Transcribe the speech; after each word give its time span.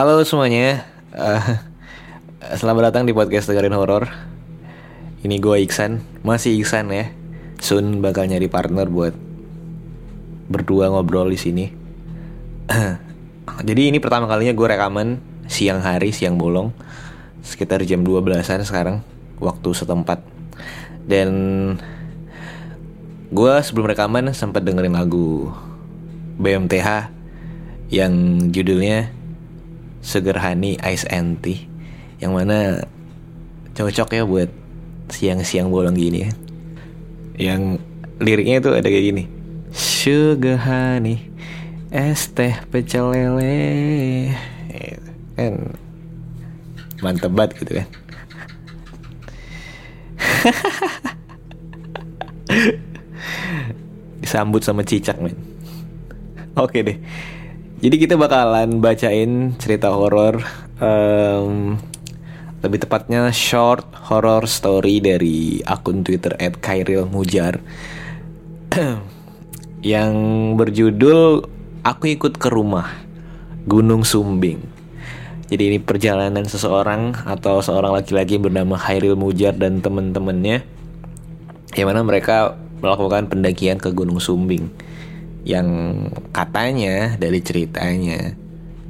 Halo 0.00 0.16
semuanya, 0.24 0.88
Eh, 1.12 1.44
selamat 2.56 2.88
datang 2.88 3.04
di 3.04 3.12
podcast 3.12 3.52
dengerin 3.52 3.76
horor. 3.76 4.08
Ini 5.20 5.36
gue 5.36 5.60
Iksan, 5.60 6.24
masih 6.24 6.56
Iksan 6.56 6.88
ya. 6.88 7.12
Soon 7.60 8.00
bakal 8.00 8.24
nyari 8.24 8.48
partner 8.48 8.88
buat 8.88 9.12
berdua 10.48 10.88
ngobrol 10.88 11.28
di 11.28 11.36
sini. 11.36 11.68
Jadi 13.68 13.92
ini 13.92 14.00
pertama 14.00 14.24
kalinya 14.24 14.56
gue 14.56 14.66
rekaman 14.72 15.20
siang 15.52 15.84
hari, 15.84 16.16
siang 16.16 16.40
bolong, 16.40 16.72
sekitar 17.44 17.84
jam 17.84 18.00
12-an 18.00 18.64
sekarang 18.64 19.04
waktu 19.36 19.68
setempat. 19.68 20.24
Dan 21.04 21.28
gue 23.28 23.52
sebelum 23.60 23.84
rekaman 23.84 24.32
sempat 24.32 24.64
dengerin 24.64 24.96
lagu 24.96 25.52
BMTH 26.40 27.12
yang 27.92 28.48
judulnya 28.48 29.19
Sugar 30.00 30.40
Honey 30.40 30.80
Ice 30.80 31.04
and 31.08 31.40
Tea 31.44 31.68
yang 32.20 32.36
mana 32.36 32.84
cocok 33.72 34.12
ya 34.12 34.24
buat 34.28 34.50
siang-siang 35.08 35.72
bolong 35.72 35.96
gini 35.96 36.28
ya. 36.28 36.32
Yang 37.40 37.80
liriknya 38.20 38.60
itu 38.60 38.70
ada 38.76 38.84
kayak 38.84 39.04
gini. 39.12 39.24
Sugar 39.72 40.58
honey 40.60 41.30
es 41.90 42.28
teh 42.30 42.54
pecel 42.68 43.10
lele. 43.10 44.36
Kan 45.34 45.72
mantep 47.00 47.32
banget 47.32 47.56
gitu 47.64 47.80
kan. 47.80 47.88
Disambut 54.20 54.60
sama 54.60 54.84
cicak 54.84 55.16
men. 55.16 55.32
Oke 56.60 56.84
deh. 56.84 57.00
Jadi 57.80 57.96
kita 57.96 58.20
bakalan 58.20 58.84
bacain 58.84 59.56
cerita 59.56 59.88
horor 59.88 60.44
em, 60.84 61.80
lebih 62.60 62.84
tepatnya 62.84 63.32
short 63.32 63.88
horror 64.04 64.44
story 64.44 65.00
dari 65.00 65.64
akun 65.64 66.04
Twitter 66.04 66.36
@kairilmujar 66.36 67.56
yang 69.96 70.12
berjudul 70.60 71.48
Aku 71.80 72.12
ikut 72.12 72.36
ke 72.36 72.52
rumah 72.52 72.92
Gunung 73.64 74.04
Sumbing. 74.04 74.60
Jadi 75.48 75.72
ini 75.72 75.78
perjalanan 75.80 76.44
seseorang 76.44 77.16
atau 77.24 77.64
seorang 77.64 77.96
laki-laki 77.96 78.36
bernama 78.36 78.76
Khairil 78.76 79.16
Mujar 79.16 79.56
dan 79.56 79.80
teman-temannya 79.80 80.60
yang 81.72 81.86
mana 81.88 82.04
mereka 82.04 82.60
melakukan 82.84 83.32
pendakian 83.32 83.80
ke 83.80 83.88
Gunung 83.96 84.20
Sumbing 84.20 84.68
yang 85.44 85.68
katanya 86.30 87.16
dari 87.16 87.40
ceritanya 87.40 88.36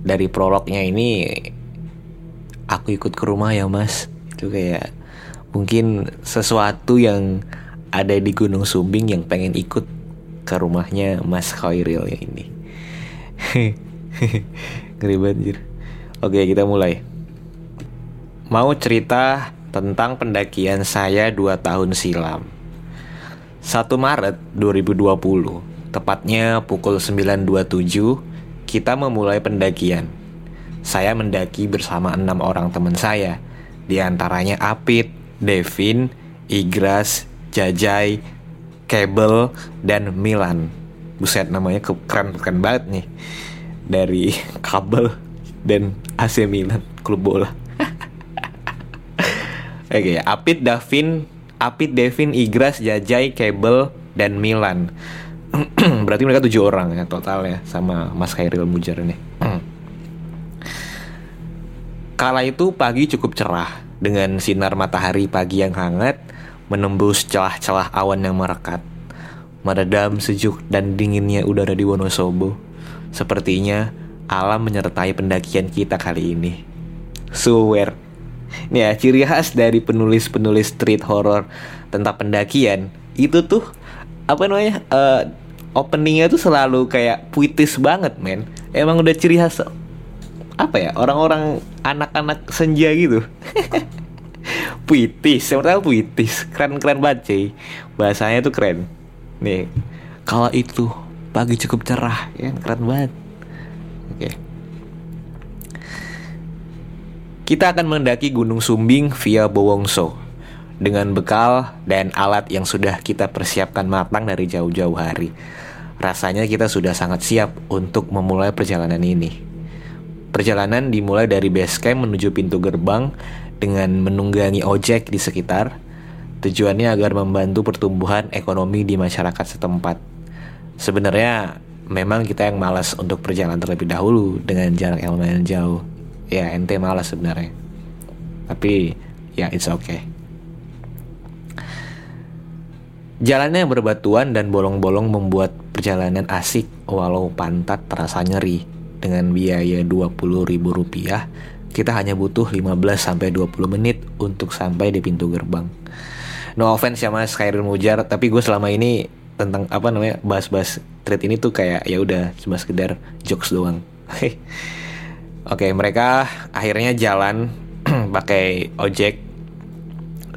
dari 0.00 0.26
prolognya 0.26 0.80
ini 0.82 1.28
aku 2.70 2.96
ikut 2.96 3.12
ke 3.12 3.24
rumah 3.26 3.52
ya 3.52 3.68
mas. 3.68 4.08
Itu 4.32 4.48
kayak 4.48 4.94
mungkin 5.52 6.08
sesuatu 6.22 6.96
yang 6.96 7.42
ada 7.90 8.14
di 8.14 8.30
Gunung 8.30 8.62
Sumbing 8.62 9.10
yang 9.10 9.22
pengen 9.26 9.52
ikut 9.58 9.82
ke 10.46 10.54
rumahnya 10.56 11.20
Mas 11.26 11.50
Khairil 11.50 12.06
ini. 12.06 12.46
Ngeri 14.98 15.16
banget 15.18 15.36
anjir. 15.36 15.56
oke 16.22 16.40
kita 16.46 16.62
mulai. 16.64 17.02
Mau 18.50 18.70
cerita 18.74 19.54
tentang 19.70 20.18
pendakian 20.18 20.82
saya 20.82 21.30
2 21.30 21.54
tahun 21.62 21.94
silam. 21.94 22.42
1 23.62 23.86
Maret 23.94 24.36
2020, 24.58 25.69
tepatnya 25.90 26.62
pukul 26.62 27.02
9.27, 27.02 28.22
kita 28.66 28.94
memulai 28.94 29.42
pendakian. 29.42 30.06
Saya 30.80 31.12
mendaki 31.12 31.68
bersama 31.68 32.14
enam 32.14 32.40
orang 32.40 32.72
teman 32.72 32.96
saya, 32.96 33.42
di 33.84 34.00
antaranya 34.00 34.56
Apit, 34.62 35.10
Devin, 35.42 36.08
Igras, 36.46 37.26
Jajai, 37.50 38.22
Kabel, 38.86 39.50
dan 39.82 40.14
Milan. 40.14 40.70
Buset 41.20 41.52
namanya 41.52 41.84
ke- 41.84 42.00
keren-keren 42.08 42.64
banget 42.64 42.84
nih. 42.88 43.06
Dari 43.90 44.24
kabel 44.66 45.12
dan 45.66 45.98
AC 46.16 46.46
Milan, 46.46 46.80
klub 47.02 47.20
bola. 47.20 47.50
Oke, 49.90 50.22
Apit, 50.22 50.62
Davin, 50.62 51.26
Apit, 51.60 51.92
Devin, 51.92 52.32
Igras, 52.32 52.78
Jajai, 52.78 53.34
Kabel, 53.34 53.90
dan 54.14 54.38
Milan. 54.38 54.94
Berarti 56.06 56.22
mereka 56.22 56.44
tujuh 56.46 56.62
orang 56.62 56.94
ya 56.94 57.04
total 57.06 57.46
ya 57.46 57.58
sama 57.66 58.10
Mas 58.14 58.34
Khairil 58.34 58.66
Mujar 58.66 59.02
ini. 59.02 59.16
Kala 62.20 62.44
itu 62.44 62.70
pagi 62.70 63.08
cukup 63.08 63.32
cerah 63.34 63.80
dengan 63.98 64.38
sinar 64.38 64.76
matahari 64.76 65.26
pagi 65.26 65.64
yang 65.64 65.74
hangat 65.74 66.20
menembus 66.70 67.26
celah-celah 67.26 67.90
awan 67.90 68.22
yang 68.22 68.38
merekat. 68.38 68.80
Meredam 69.60 70.22
sejuk 70.22 70.62
dan 70.72 70.96
dinginnya 70.96 71.44
udara 71.44 71.76
di 71.76 71.84
Wonosobo. 71.84 72.56
Sepertinya 73.10 73.92
alam 74.30 74.62
menyertai 74.62 75.12
pendakian 75.12 75.68
kita 75.68 75.98
kali 75.98 76.38
ini. 76.38 76.62
Swear. 77.34 77.92
Nih 78.70 78.86
ya, 78.86 78.90
ciri 78.94 79.22
khas 79.26 79.54
dari 79.54 79.82
penulis-penulis 79.82 80.74
street 80.74 81.02
horror 81.06 81.46
tentang 81.90 82.18
pendakian 82.18 82.90
itu 83.18 83.42
tuh 83.46 83.66
apa 84.30 84.46
namanya? 84.46 84.82
eh, 84.90 85.22
openingnya 85.74 86.26
tuh 86.26 86.40
selalu 86.40 86.90
kayak 86.90 87.30
puitis 87.30 87.78
banget, 87.78 88.18
men. 88.18 88.46
Emang 88.74 88.98
udah 88.98 89.14
ciri 89.14 89.38
khas 89.38 89.62
apa 90.60 90.76
ya? 90.76 90.90
Orang-orang 90.92 91.64
anak-anak 91.80 92.52
senja 92.52 92.92
gitu. 92.92 93.24
puitis, 94.88 95.46
yang 95.48 95.62
pertama 95.64 95.80
puitis, 95.80 96.44
keren-keren 96.52 96.98
banget, 97.00 97.18
cuy. 97.26 97.44
Bahasanya 97.96 98.44
tuh 98.44 98.52
keren. 98.52 98.90
Nih, 99.40 99.70
kalau 100.28 100.52
itu 100.52 100.90
pagi 101.30 101.56
cukup 101.56 101.86
cerah, 101.86 102.28
ya 102.36 102.52
keren 102.60 102.82
banget. 102.84 103.10
Oke. 104.12 104.30
Kita 107.48 107.74
akan 107.74 107.86
mendaki 107.90 108.30
Gunung 108.30 108.62
Sumbing 108.62 109.10
via 109.10 109.50
Bowongso 109.50 110.29
dengan 110.80 111.12
bekal 111.12 111.76
dan 111.84 112.08
alat 112.16 112.48
yang 112.48 112.64
sudah 112.64 113.04
kita 113.04 113.28
persiapkan 113.28 113.84
matang 113.84 114.24
dari 114.24 114.48
jauh-jauh 114.48 114.96
hari. 114.96 115.30
rasanya 116.00 116.48
kita 116.48 116.64
sudah 116.64 116.96
sangat 116.96 117.20
siap 117.20 117.52
untuk 117.68 118.08
memulai 118.08 118.56
perjalanan 118.56 119.04
ini. 119.04 119.36
Perjalanan 120.32 120.88
dimulai 120.88 121.28
dari 121.28 121.52
base 121.52 121.76
camp 121.76 122.08
menuju 122.08 122.32
pintu 122.32 122.56
gerbang 122.56 123.12
dengan 123.60 124.00
menunggangi 124.00 124.64
ojek 124.64 125.12
di 125.12 125.20
sekitar. 125.20 125.76
Tujuannya 126.40 126.88
agar 126.88 127.12
membantu 127.12 127.68
pertumbuhan 127.68 128.32
ekonomi 128.32 128.80
di 128.80 128.96
masyarakat 128.96 129.44
setempat. 129.44 130.00
Sebenarnya 130.80 131.60
memang 131.84 132.24
kita 132.24 132.48
yang 132.48 132.56
malas 132.56 132.96
untuk 132.96 133.20
perjalanan 133.20 133.60
terlebih 133.60 133.84
dahulu 133.84 134.40
dengan 134.40 134.72
jarak 134.72 135.04
yang 135.04 135.20
lumayan 135.20 135.44
jauh. 135.44 135.84
Ya 136.32 136.48
ente 136.56 136.80
malas 136.80 137.12
sebenarnya. 137.12 137.52
Tapi 138.48 138.96
ya 139.36 139.52
it's 139.52 139.68
okay. 139.68 140.09
Jalannya 143.20 143.68
yang 143.68 143.72
berbatuan 143.76 144.32
dan 144.32 144.48
bolong-bolong 144.48 145.12
membuat 145.12 145.52
perjalanan 145.76 146.24
asik 146.32 146.64
walau 146.88 147.28
pantat 147.28 147.84
terasa 147.84 148.24
nyeri. 148.24 148.64
Dengan 148.96 149.36
biaya 149.36 149.84
Rp20.000, 149.84 150.56
kita 151.68 151.92
hanya 151.92 152.16
butuh 152.16 152.48
15-20 152.48 153.44
menit 153.68 154.00
untuk 154.16 154.56
sampai 154.56 154.88
di 154.88 155.04
pintu 155.04 155.28
gerbang. 155.28 155.68
No 156.56 156.72
offense 156.72 157.04
ya 157.04 157.12
mas 157.12 157.36
Khairul 157.36 157.60
Mujar, 157.60 158.08
tapi 158.08 158.32
gue 158.32 158.40
selama 158.40 158.72
ini 158.72 159.12
tentang 159.36 159.68
apa 159.68 159.92
namanya 159.92 160.16
bahas-bahas 160.24 160.80
trade 161.04 161.28
ini 161.28 161.36
tuh 161.36 161.52
kayak 161.52 161.84
ya 161.84 162.00
udah 162.00 162.32
cuma 162.40 162.56
sekedar 162.56 162.96
jokes 163.20 163.52
doang. 163.52 163.84
Oke, 165.52 165.68
mereka 165.76 166.24
akhirnya 166.56 166.96
jalan 166.96 167.52
pakai 168.16 168.72
ojek 168.80 169.29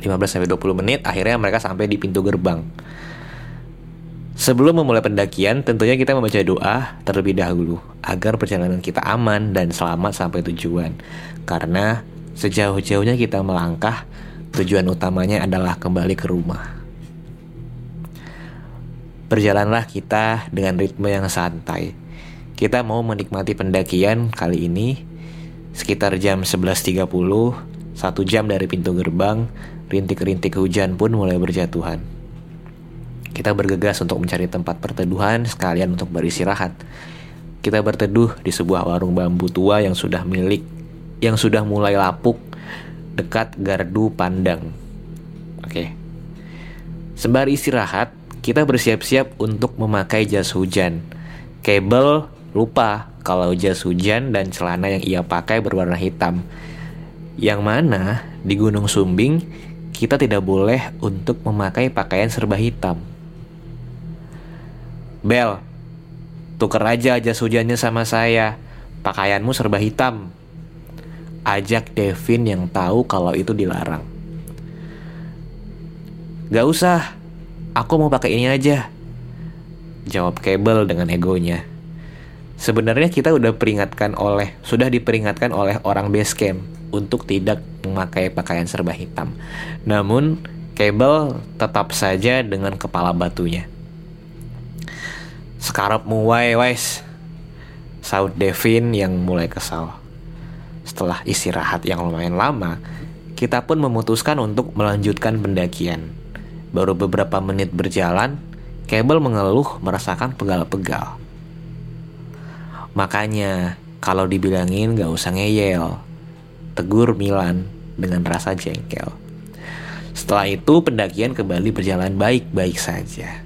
15 0.03 0.43
20 0.45 0.79
menit 0.83 0.99
akhirnya 1.07 1.39
mereka 1.39 1.63
sampai 1.63 1.87
di 1.87 1.95
pintu 1.95 2.19
gerbang. 2.19 2.59
Sebelum 4.33 4.81
memulai 4.81 4.99
pendakian, 4.99 5.61
tentunya 5.61 5.93
kita 5.93 6.17
membaca 6.17 6.41
doa 6.41 6.97
terlebih 7.05 7.37
dahulu 7.37 7.77
agar 8.01 8.35
perjalanan 8.35 8.81
kita 8.81 8.99
aman 8.99 9.53
dan 9.53 9.69
selamat 9.69 10.11
sampai 10.11 10.41
tujuan. 10.51 10.97
Karena 11.45 12.01
sejauh-jauhnya 12.33 13.13
kita 13.13 13.45
melangkah, 13.45 14.09
tujuan 14.57 14.89
utamanya 14.89 15.45
adalah 15.45 15.77
kembali 15.77 16.17
ke 16.17 16.25
rumah. 16.25 16.65
Berjalanlah 19.29 19.85
kita 19.85 20.49
dengan 20.49 20.81
ritme 20.81 21.13
yang 21.13 21.29
santai. 21.29 21.93
Kita 22.57 22.81
mau 22.81 23.05
menikmati 23.05 23.53
pendakian 23.53 24.33
kali 24.33 24.65
ini 24.65 24.97
sekitar 25.77 26.17
jam 26.21 26.41
11.30, 26.41 27.05
satu 27.97 28.21
jam 28.25 28.45
dari 28.45 28.65
pintu 28.69 28.93
gerbang, 28.93 29.49
rintik-rintik 29.93 30.57
hujan 30.57 30.97
pun 30.97 31.13
mulai 31.13 31.37
berjatuhan. 31.37 32.01
Kita 33.33 33.53
bergegas 33.53 33.97
untuk 34.01 34.21
mencari 34.21 34.45
tempat 34.45 34.77
perteduhan 34.77 35.45
sekalian 35.45 35.97
untuk 35.97 36.09
beristirahat. 36.13 36.73
Kita 37.65 37.81
berteduh 37.81 38.37
di 38.45 38.53
sebuah 38.53 38.85
warung 38.85 39.17
bambu 39.17 39.49
tua 39.49 39.81
yang 39.81 39.97
sudah 39.97 40.21
milik, 40.21 40.61
yang 41.17 41.33
sudah 41.33 41.65
mulai 41.65 41.97
lapuk 41.97 42.37
dekat 43.17 43.57
gardu 43.57 44.13
pandang. 44.13 44.69
Oke. 45.65 45.93
Sembari 47.17 47.55
istirahat, 47.55 48.11
kita 48.43 48.67
bersiap-siap 48.67 49.39
untuk 49.39 49.79
memakai 49.79 50.27
jas 50.27 50.51
hujan. 50.51 50.99
Kabel 51.63 52.27
lupa 52.51 53.09
kalau 53.23 53.55
jas 53.55 53.81
hujan 53.87 54.35
dan 54.35 54.51
celana 54.51 54.99
yang 54.99 55.03
ia 55.07 55.21
pakai 55.23 55.63
berwarna 55.63 55.95
hitam. 55.95 56.43
Yang 57.39 57.59
mana 57.65 58.27
di 58.43 58.59
Gunung 58.59 58.85
Sumbing 58.85 59.41
kita 59.93 60.17
tidak 60.17 60.41
boleh 60.41 60.89
untuk 60.99 61.39
memakai 61.45 61.93
pakaian 61.93 62.27
serba 62.27 62.57
hitam. 62.57 62.97
Bel, 65.21 65.61
tuker 66.57 66.81
aja 66.83 67.21
jas 67.21 67.39
hujannya 67.39 67.77
sama 67.77 68.03
saya. 68.03 68.57
Pakaianmu 69.05 69.53
serba 69.53 69.77
hitam. 69.77 70.33
Ajak 71.45 71.93
Devin 71.93 72.43
yang 72.49 72.63
tahu 72.67 73.05
kalau 73.05 73.37
itu 73.37 73.53
dilarang. 73.53 74.01
Gak 76.49 76.65
usah, 76.65 77.13
aku 77.77 77.93
mau 78.01 78.09
pakai 78.09 78.33
ini 78.33 78.49
aja. 78.49 78.89
Jawab 80.09 80.41
Kabel 80.41 80.89
dengan 80.89 81.07
egonya. 81.13 81.63
Sebenarnya 82.57 83.07
kita 83.11 83.31
udah 83.31 83.55
peringatkan 83.55 84.15
oleh, 84.15 84.55
sudah 84.63 84.87
diperingatkan 84.87 85.51
oleh 85.51 85.79
orang 85.83 86.11
base 86.11 86.35
camp 86.35 86.63
untuk 86.93 87.25
tidak 87.25 87.65
memakai 87.81 88.29
pakaian 88.29 88.69
serba 88.69 88.93
hitam. 88.93 89.33
Namun, 89.83 90.37
Kabel 90.77 91.41
tetap 91.57 91.93
saja 91.97 92.45
dengan 92.45 92.77
kepala 92.77 93.09
batunya. 93.13 93.65
Sekarapmu 95.57 96.29
wae 96.29 96.53
wes. 96.53 97.01
Saud 98.03 98.37
Devin 98.37 98.93
yang 98.93 99.15
mulai 99.17 99.49
kesal. 99.49 99.95
Setelah 100.83 101.23
istirahat 101.25 101.87
yang 101.87 102.03
lumayan 102.03 102.35
lama, 102.35 102.77
kita 103.33 103.63
pun 103.63 103.79
memutuskan 103.79 104.37
untuk 104.43 104.75
melanjutkan 104.75 105.39
pendakian. 105.39 106.11
Baru 106.75 106.93
beberapa 106.93 107.39
menit 107.39 107.71
berjalan, 107.71 108.37
Kabel 108.85 109.23
mengeluh 109.23 109.79
merasakan 109.79 110.35
pegal-pegal. 110.35 111.15
Makanya, 112.93 113.79
kalau 114.03 114.27
dibilangin 114.27 114.99
gak 114.99 115.09
usah 115.09 115.31
ngeyel. 115.31 115.97
Tegur 116.73 117.13
Milan 117.13 117.69
dengan 117.93 118.25
rasa 118.25 118.57
jengkel. 118.57 119.13
Setelah 120.13 120.49
itu 120.49 120.81
pendakian 120.81 121.37
kembali 121.37 121.69
berjalan 121.73 122.13
baik-baik 122.17 122.77
saja. 122.77 123.41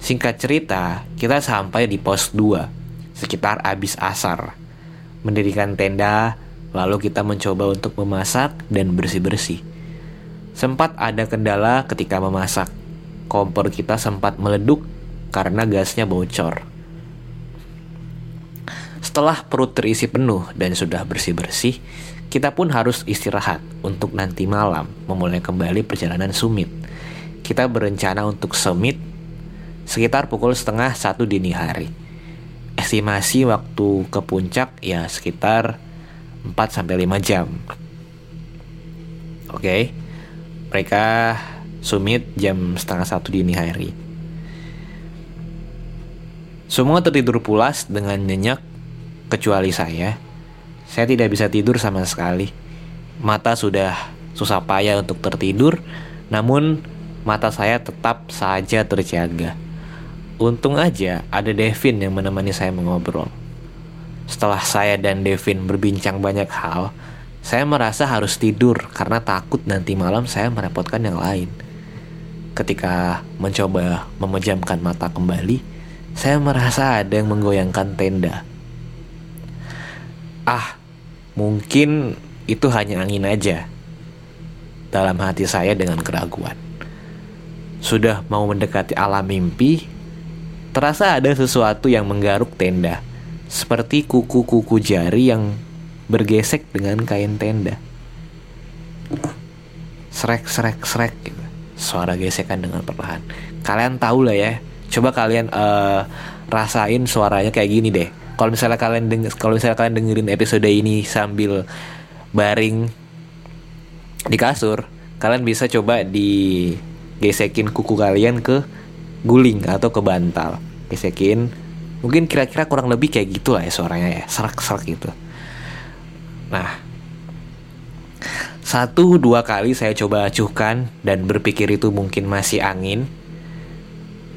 Singkat 0.00 0.34
cerita, 0.36 1.04
kita 1.16 1.40
sampai 1.40 1.88
di 1.88 1.96
pos 1.96 2.32
2, 2.36 3.16
sekitar 3.16 3.64
abis 3.64 3.96
asar. 3.96 4.52
Mendirikan 5.24 5.74
tenda, 5.74 6.36
lalu 6.76 7.08
kita 7.08 7.24
mencoba 7.24 7.72
untuk 7.72 7.96
memasak 7.96 8.52
dan 8.68 8.92
bersih-bersih. 8.92 9.64
Sempat 10.52 10.92
ada 11.00 11.24
kendala 11.24 11.84
ketika 11.88 12.20
memasak. 12.20 12.68
Kompor 13.28 13.72
kita 13.72 13.96
sempat 13.96 14.36
meleduk 14.36 14.84
karena 15.32 15.64
gasnya 15.68 16.08
bocor. 16.08 16.64
Setelah 19.04 19.44
perut 19.48 19.72
terisi 19.76 20.08
penuh 20.08 20.48
dan 20.56 20.72
sudah 20.72 21.04
bersih-bersih, 21.04 21.76
kita 22.36 22.52
pun 22.52 22.68
harus 22.68 23.00
istirahat 23.08 23.64
untuk 23.80 24.12
nanti 24.12 24.44
malam 24.44 24.84
memulai 25.08 25.40
kembali 25.40 25.80
perjalanan 25.88 26.36
summit. 26.36 26.68
Kita 27.40 27.64
berencana 27.64 28.28
untuk 28.28 28.52
summit 28.52 29.00
sekitar 29.88 30.28
pukul 30.28 30.52
setengah 30.52 30.92
satu 30.92 31.24
dini 31.24 31.56
hari. 31.56 31.88
Estimasi 32.76 33.48
waktu 33.48 34.04
ke 34.12 34.20
puncak 34.20 34.76
ya 34.84 35.08
sekitar 35.08 35.80
4-5 36.44 37.24
jam. 37.24 37.48
Oke, 39.48 39.56
okay. 39.56 39.82
mereka 40.68 41.04
summit 41.80 42.36
jam 42.36 42.76
setengah 42.76 43.08
satu 43.08 43.32
dini 43.32 43.56
hari. 43.56 43.96
Semua 46.68 47.00
tertidur 47.00 47.40
pulas 47.40 47.88
dengan 47.88 48.20
nyenyak 48.20 48.60
kecuali 49.32 49.72
saya. 49.72 50.25
Saya 50.96 51.12
tidak 51.12 51.28
bisa 51.28 51.52
tidur 51.52 51.76
sama 51.76 52.00
sekali. 52.08 52.48
Mata 53.20 53.52
sudah 53.52 53.92
susah 54.32 54.64
payah 54.64 54.96
untuk 54.96 55.20
tertidur, 55.20 55.76
namun 56.32 56.80
mata 57.20 57.52
saya 57.52 57.76
tetap 57.76 58.32
saja 58.32 58.80
terjaga. 58.80 59.52
Untung 60.40 60.80
aja 60.80 61.20
ada 61.28 61.52
Devin 61.52 62.00
yang 62.00 62.16
menemani 62.16 62.48
saya 62.56 62.72
mengobrol. 62.72 63.28
Setelah 64.24 64.64
saya 64.64 64.96
dan 64.96 65.20
Devin 65.20 65.68
berbincang 65.68 66.24
banyak 66.24 66.48
hal, 66.48 66.96
saya 67.44 67.68
merasa 67.68 68.08
harus 68.08 68.40
tidur 68.40 68.88
karena 68.96 69.20
takut 69.20 69.60
nanti 69.68 69.92
malam 69.92 70.24
saya 70.24 70.48
merepotkan 70.48 71.04
yang 71.04 71.20
lain. 71.20 71.52
Ketika 72.56 73.20
mencoba 73.36 74.08
memejamkan 74.16 74.80
mata 74.80 75.12
kembali, 75.12 75.60
saya 76.16 76.40
merasa 76.40 77.04
ada 77.04 77.20
yang 77.20 77.28
menggoyangkan 77.28 78.00
tenda. 78.00 78.48
Ah, 80.48 80.85
mungkin 81.36 82.18
itu 82.50 82.66
hanya 82.72 83.04
angin 83.04 83.28
aja. 83.28 83.68
Dalam 84.90 85.20
hati 85.20 85.44
saya 85.44 85.76
dengan 85.76 86.00
keraguan. 86.00 86.56
Sudah 87.84 88.24
mau 88.32 88.48
mendekati 88.48 88.96
alam 88.96 89.28
mimpi, 89.28 89.84
Terasa 90.76 91.16
ada 91.16 91.32
sesuatu 91.32 91.88
yang 91.88 92.04
menggaruk 92.04 92.52
tenda, 92.52 93.00
seperti 93.48 94.04
kuku-kuku 94.04 94.76
jari 94.76 95.32
yang 95.32 95.56
bergesek 96.04 96.68
dengan 96.68 97.00
kain 97.08 97.40
tenda. 97.40 97.80
Srek, 100.12 100.44
srek, 100.44 100.84
srek 100.84 101.16
gitu. 101.24 101.40
Suara 101.80 102.12
gesekan 102.20 102.60
dengan 102.60 102.84
perlahan. 102.84 103.24
Kalian 103.64 103.96
tahu 103.96 104.28
lah 104.28 104.36
ya. 104.36 104.60
Coba 104.92 105.16
kalian 105.16 105.48
uh, 105.48 106.04
rasain 106.52 107.08
suaranya 107.08 107.48
kayak 107.48 107.72
gini 107.72 107.88
deh. 107.88 108.12
Kalau 108.36 108.52
misalnya 108.52 108.76
kalian 108.76 109.08
denger, 109.08 109.32
kalau 109.40 109.56
misalnya 109.56 109.80
kalian 109.80 109.96
dengerin 109.96 110.28
episode 110.28 110.68
ini 110.68 111.08
sambil 111.08 111.64
baring 112.36 112.92
di 114.28 114.36
kasur, 114.36 114.84
kalian 115.16 115.40
bisa 115.40 115.64
coba 115.72 116.04
digesekin 116.04 117.72
kuku 117.72 117.96
kalian 117.96 118.44
ke 118.44 118.60
guling 119.24 119.64
atau 119.64 119.88
ke 119.88 120.00
bantal. 120.04 120.60
gesekin 120.86 121.50
mungkin 121.98 122.30
kira-kira 122.30 122.70
kurang 122.70 122.86
lebih 122.86 123.10
kayak 123.10 123.42
gitu 123.42 123.58
lah 123.58 123.66
ya 123.66 123.72
suaranya 123.74 124.22
ya 124.22 124.24
serak-serak 124.30 124.86
gitu. 124.86 125.10
Nah 126.54 126.78
satu 128.62 129.18
dua 129.18 129.42
kali 129.42 129.74
saya 129.74 129.94
coba 129.98 130.30
acuhkan 130.30 130.90
dan 131.02 131.26
berpikir 131.26 131.66
itu 131.74 131.90
mungkin 131.90 132.30
masih 132.30 132.62
angin. 132.62 133.10